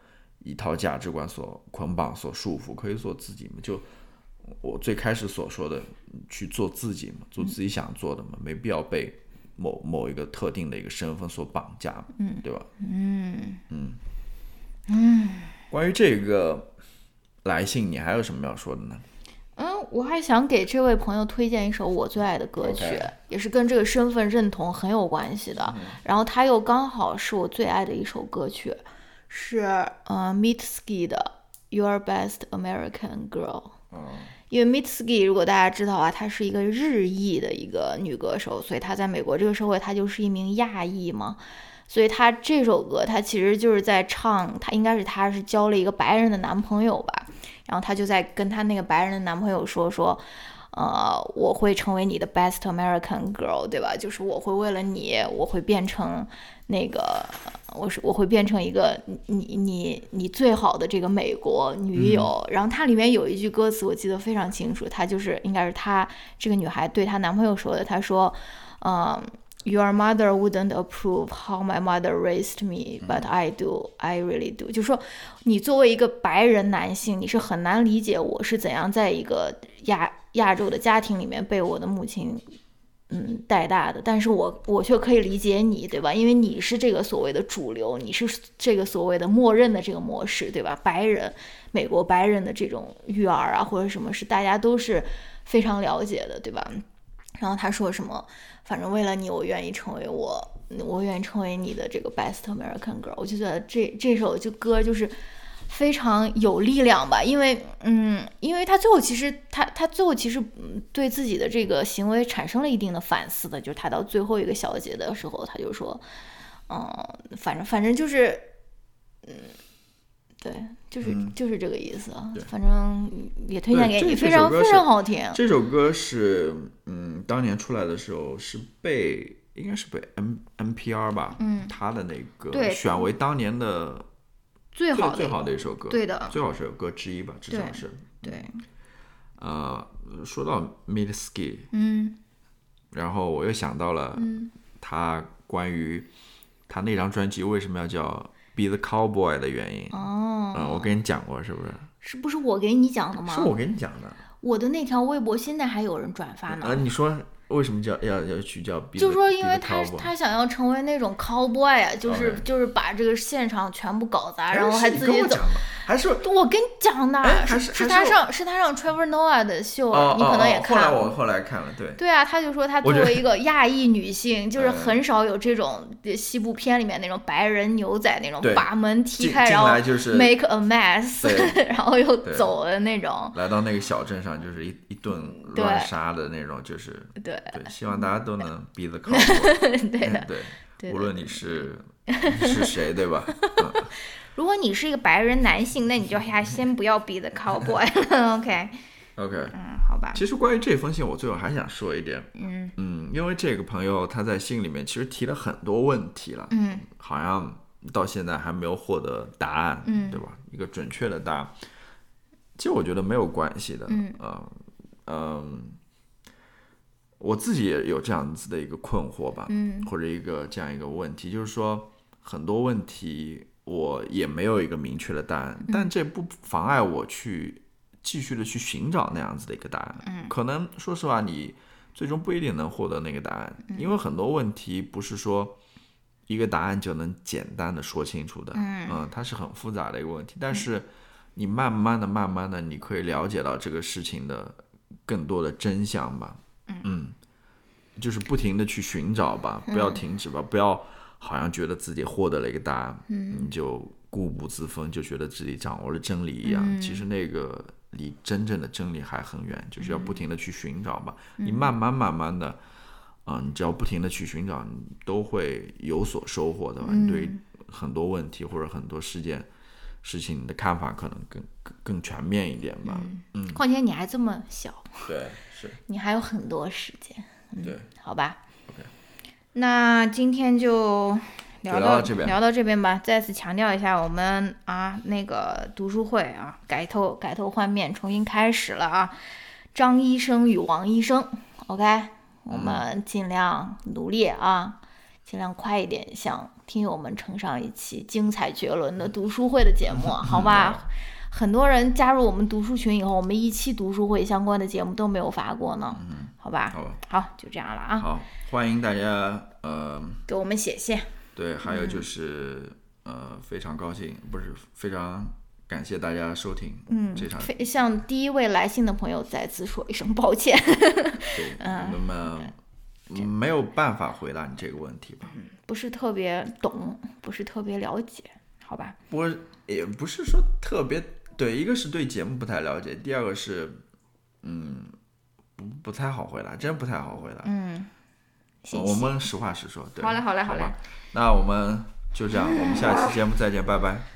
[0.47, 3.57] 一套价值观所捆绑、所束缚，可以做自己嘛？
[3.61, 3.81] 就
[4.61, 5.83] 我最开始所说的，
[6.31, 9.13] 去做自己嘛，做自己想做的嘛，没必要被
[9.57, 12.65] 某某一个特定的一个身份所绑架，嗯，对吧？
[12.79, 13.93] 嗯嗯
[14.89, 15.29] 嗯。
[15.69, 16.75] 关于这个
[17.43, 18.97] 来信，你还有什么要说的呢？
[19.57, 22.85] 嗯，我还想给这位朋友推荐一首我最爱的歌曲，
[23.29, 25.75] 也是跟这个身份认同很有关系的。
[26.05, 28.73] 然后它又刚好是我最爱的一首歌曲。
[29.29, 29.59] 是
[30.05, 31.33] 呃，Mitski 的
[31.71, 33.71] Your Best American Girl。
[33.93, 33.99] 嗯
[34.49, 41.37] 因为 Mitski 如果大家知道啊，她是一个日裔的一个女歌手，所以她在美国这个社会，她就是一名亚裔嘛。
[41.89, 47.27] 所以她这首歌，她其实就是在唱，她应该是她是交了一个白人的男朋友吧，
[47.67, 50.17] 然后她就在跟她那个白人的男朋友说说。
[50.73, 53.97] 呃，我会成为你的 best American girl，对吧？
[53.97, 56.27] 就是我会为了你，我会变成
[56.67, 57.25] 那个，
[57.79, 62.45] 我是我会变成一个你你你最好的这个美国女友。
[62.51, 66.09] 然后它里面有一句歌词，我记得非常清楚，它就是应该是她
[66.39, 68.33] 这个女孩对她男朋友说的，她说，
[68.81, 69.23] 嗯。
[69.69, 73.91] Your mother wouldn't approve how my mother raised me, but I do.
[73.97, 74.71] I really do.
[74.71, 74.97] 就是说，
[75.43, 79.53] 你作为一个白人男性，你是很难理解我是怎样在一个
[79.87, 82.41] 亚亚洲的家庭里面被我的母亲
[83.11, 84.01] 嗯带大的。
[84.05, 86.13] 但是我我却可以理解你，对吧？
[86.13, 88.27] 因为你是这个所谓的主流，你是
[88.59, 90.79] 这个所谓的默认的这个模式，对吧？
[90.83, 91.33] 白人，
[91.73, 95.03] 美国白人的这种育儿啊，或者什么是大家都是
[95.45, 96.71] 非常了解的，对吧？
[97.39, 98.25] 然后他说什么？
[98.65, 100.43] 反正为了你，我愿意成为我，
[100.85, 103.15] 我愿意成为你的这个 best American girl。
[103.17, 105.09] 我就觉得这这首就歌就是
[105.77, 110.43] 非常有力量吧，因为嗯，因为他最后其实他他最后其实
[110.91, 116.01] 对自己的这个行为产生了一定的反思的，就是他到最后一个小节的时候，他就说，
[116.69, 116.81] 嗯，
[117.37, 118.41] 反正反正就是，
[119.27, 119.35] 嗯。
[120.39, 120.53] 对，
[120.89, 122.33] 就是就是这个意思啊。
[122.47, 123.11] 反正
[123.49, 125.29] 也推荐给你，非常非常好听。
[125.35, 126.55] 这首歌是，
[126.85, 134.05] 嗯，当年出来的时候是被应该是被 N N P R 吧，嗯，他的那个选为当年的
[134.77, 137.91] 最好最好的一首歌，对的，最好是首歌之一吧，至少是。
[138.23, 138.45] 对。
[139.41, 139.85] 呃，
[140.25, 142.19] 说到 MID SKY，嗯，
[142.91, 144.17] 然后我又想到了，
[144.81, 146.07] 他关于
[146.69, 148.31] 他那张专辑为什么要叫。
[148.57, 151.75] Be the cowboy 的原因哦，嗯，我跟你讲过是不是？
[152.01, 153.35] 是不是我给你讲的吗？
[153.35, 154.11] 是我给你讲的。
[154.41, 156.65] 我的那条微博现在还有人转发呢。
[156.67, 157.21] 呃，你说。
[157.49, 158.81] 为什么叫要要去叫？
[158.95, 165.39] 就是说，因为他他想要成为那种 cowboy 啊，就是就是把这个现场全部搞砸，然后还自己走。
[165.87, 169.87] 还是我跟你讲的，是是他上是他上 Trevor Noah 的秀，
[170.17, 170.89] 你可能也看了。
[170.89, 171.87] 后来我后来看了，对。
[171.97, 181.29] 对啊，他就说他作为一个亚裔女性，就是很少有这种西部片里面那种白人牛仔那种把门踢开，然后 make a mess，
[181.69, 183.31] 然后又走的那种。
[183.37, 185.23] 来到那个小镇上，就是一一顿
[185.55, 187.01] 乱杀的那种，就是。
[187.23, 187.36] 对。
[187.53, 189.91] 对，希望大家都能 be the cowboy。
[189.91, 190.27] 对的。
[190.79, 191.79] 对，无论你是
[192.41, 193.25] 是谁，对吧？
[194.37, 197.87] 如果你是一个白人男性，那你就还 先不要 be the cowboy。
[198.39, 198.69] OK。
[199.17, 199.37] OK。
[199.55, 200.13] 嗯，好吧。
[200.15, 202.23] 其实关于这封信，我最后还想说一点。
[202.35, 202.71] 嗯。
[202.77, 206.47] 嗯，因为这个朋友他在信里面其实提了很多问题了。
[206.51, 206.79] 嗯。
[206.99, 207.59] 好像
[207.95, 209.83] 到现在还没有获得答案。
[209.87, 210.11] 嗯。
[210.11, 210.29] 对吧？
[210.53, 211.49] 一个准确的答案。
[212.59, 213.87] 其实我觉得没有关系的。
[213.89, 214.15] 嗯。
[215.07, 215.63] 嗯。
[217.19, 219.47] 我自己也有这样子的一个困惑吧。
[219.51, 219.85] 嗯。
[219.87, 223.47] 或者一个这样一个问题，就是说很多问题。
[223.67, 227.63] 我也没有一个明确的答案，但这不妨碍我去
[228.01, 230.05] 继续的去寻找那样子的一个答案。
[230.07, 231.53] 嗯，可能说实话，你
[231.93, 235.59] 最终不一定能获得那个答案，因为很多问题不是说
[236.29, 238.53] 一个答案就能简单的说清楚的。
[238.55, 240.37] 嗯，它是很复杂的一个问题。
[240.39, 240.81] 但是
[241.35, 244.55] 你慢慢的、慢慢的，你可以了解到这个事情的
[245.05, 246.37] 更多的真相吧。
[246.85, 247.09] 嗯，
[248.01, 250.87] 就是不停的去寻找吧，不要停止吧，不要。
[251.19, 253.79] 好像觉得自己获得了一个答案，你就
[254.11, 256.79] 固步自封，就觉得自己掌握了真理一样。
[256.79, 261.17] 其实那个离真正的真理还很远，就是要不停的去寻找吧。
[261.37, 262.59] 你慢慢慢慢的，
[263.25, 264.77] 啊，你只要不停的去寻找，你
[265.07, 266.83] 都会有所收获的。
[266.93, 267.31] 你对
[267.67, 269.43] 很多问题或者很多事件、
[270.03, 273.01] 事情你的看法可能更更更全面一点吧。
[273.33, 277.17] 嗯，况且你还这么小，对，是你还有很多时间。
[277.65, 278.37] 对，好吧。
[279.55, 281.19] 那今天就
[281.63, 283.01] 聊到聊到这边吧。
[283.03, 289.17] 再次强调一下，我们啊那个读书会啊改头改头换面，重新开始了啊。
[289.73, 291.27] 张医生与王医生
[291.69, 292.09] ，OK，
[292.45, 294.81] 我们尽量努力啊，
[295.25, 300.89] 尽量快一点，向听友们呈上一期精彩绝伦的读书会的节目， 好吧？
[301.39, 306.75] 很多人加入我们读书群以后，我们一期读书会相关的节目都没有发过呢，嗯好吧？
[307.11, 307.99] 好，就这样了啊。
[307.99, 308.19] 好。
[308.51, 310.99] 欢迎大家，呃，给我们写信。
[311.35, 312.73] 对，还有就是，
[313.03, 315.27] 呃，非常高兴，不是非常
[315.69, 320.59] 感谢大家收听，嗯，这场向第一位来信的朋友再次说一声抱歉。
[320.65, 322.41] 对， 那么
[323.27, 325.29] 没有办法回答你这个问题吧？
[325.67, 328.25] 不是特别懂，不是特别了解，
[328.65, 328.97] 好吧？
[329.11, 329.31] 我
[329.67, 331.03] 也不是说特别
[331.37, 333.71] 对，一个是对节目不太了解，第二个是，
[334.43, 334.87] 嗯，
[335.55, 337.43] 不不太好回答，真不太好回答。
[337.47, 337.87] 嗯。
[338.73, 340.05] 我们实话实说，对。
[340.05, 340.65] 好嘞，好嘞，好嘞。
[341.13, 344.16] 那我们就这样，我们下期节目再见，拜拜。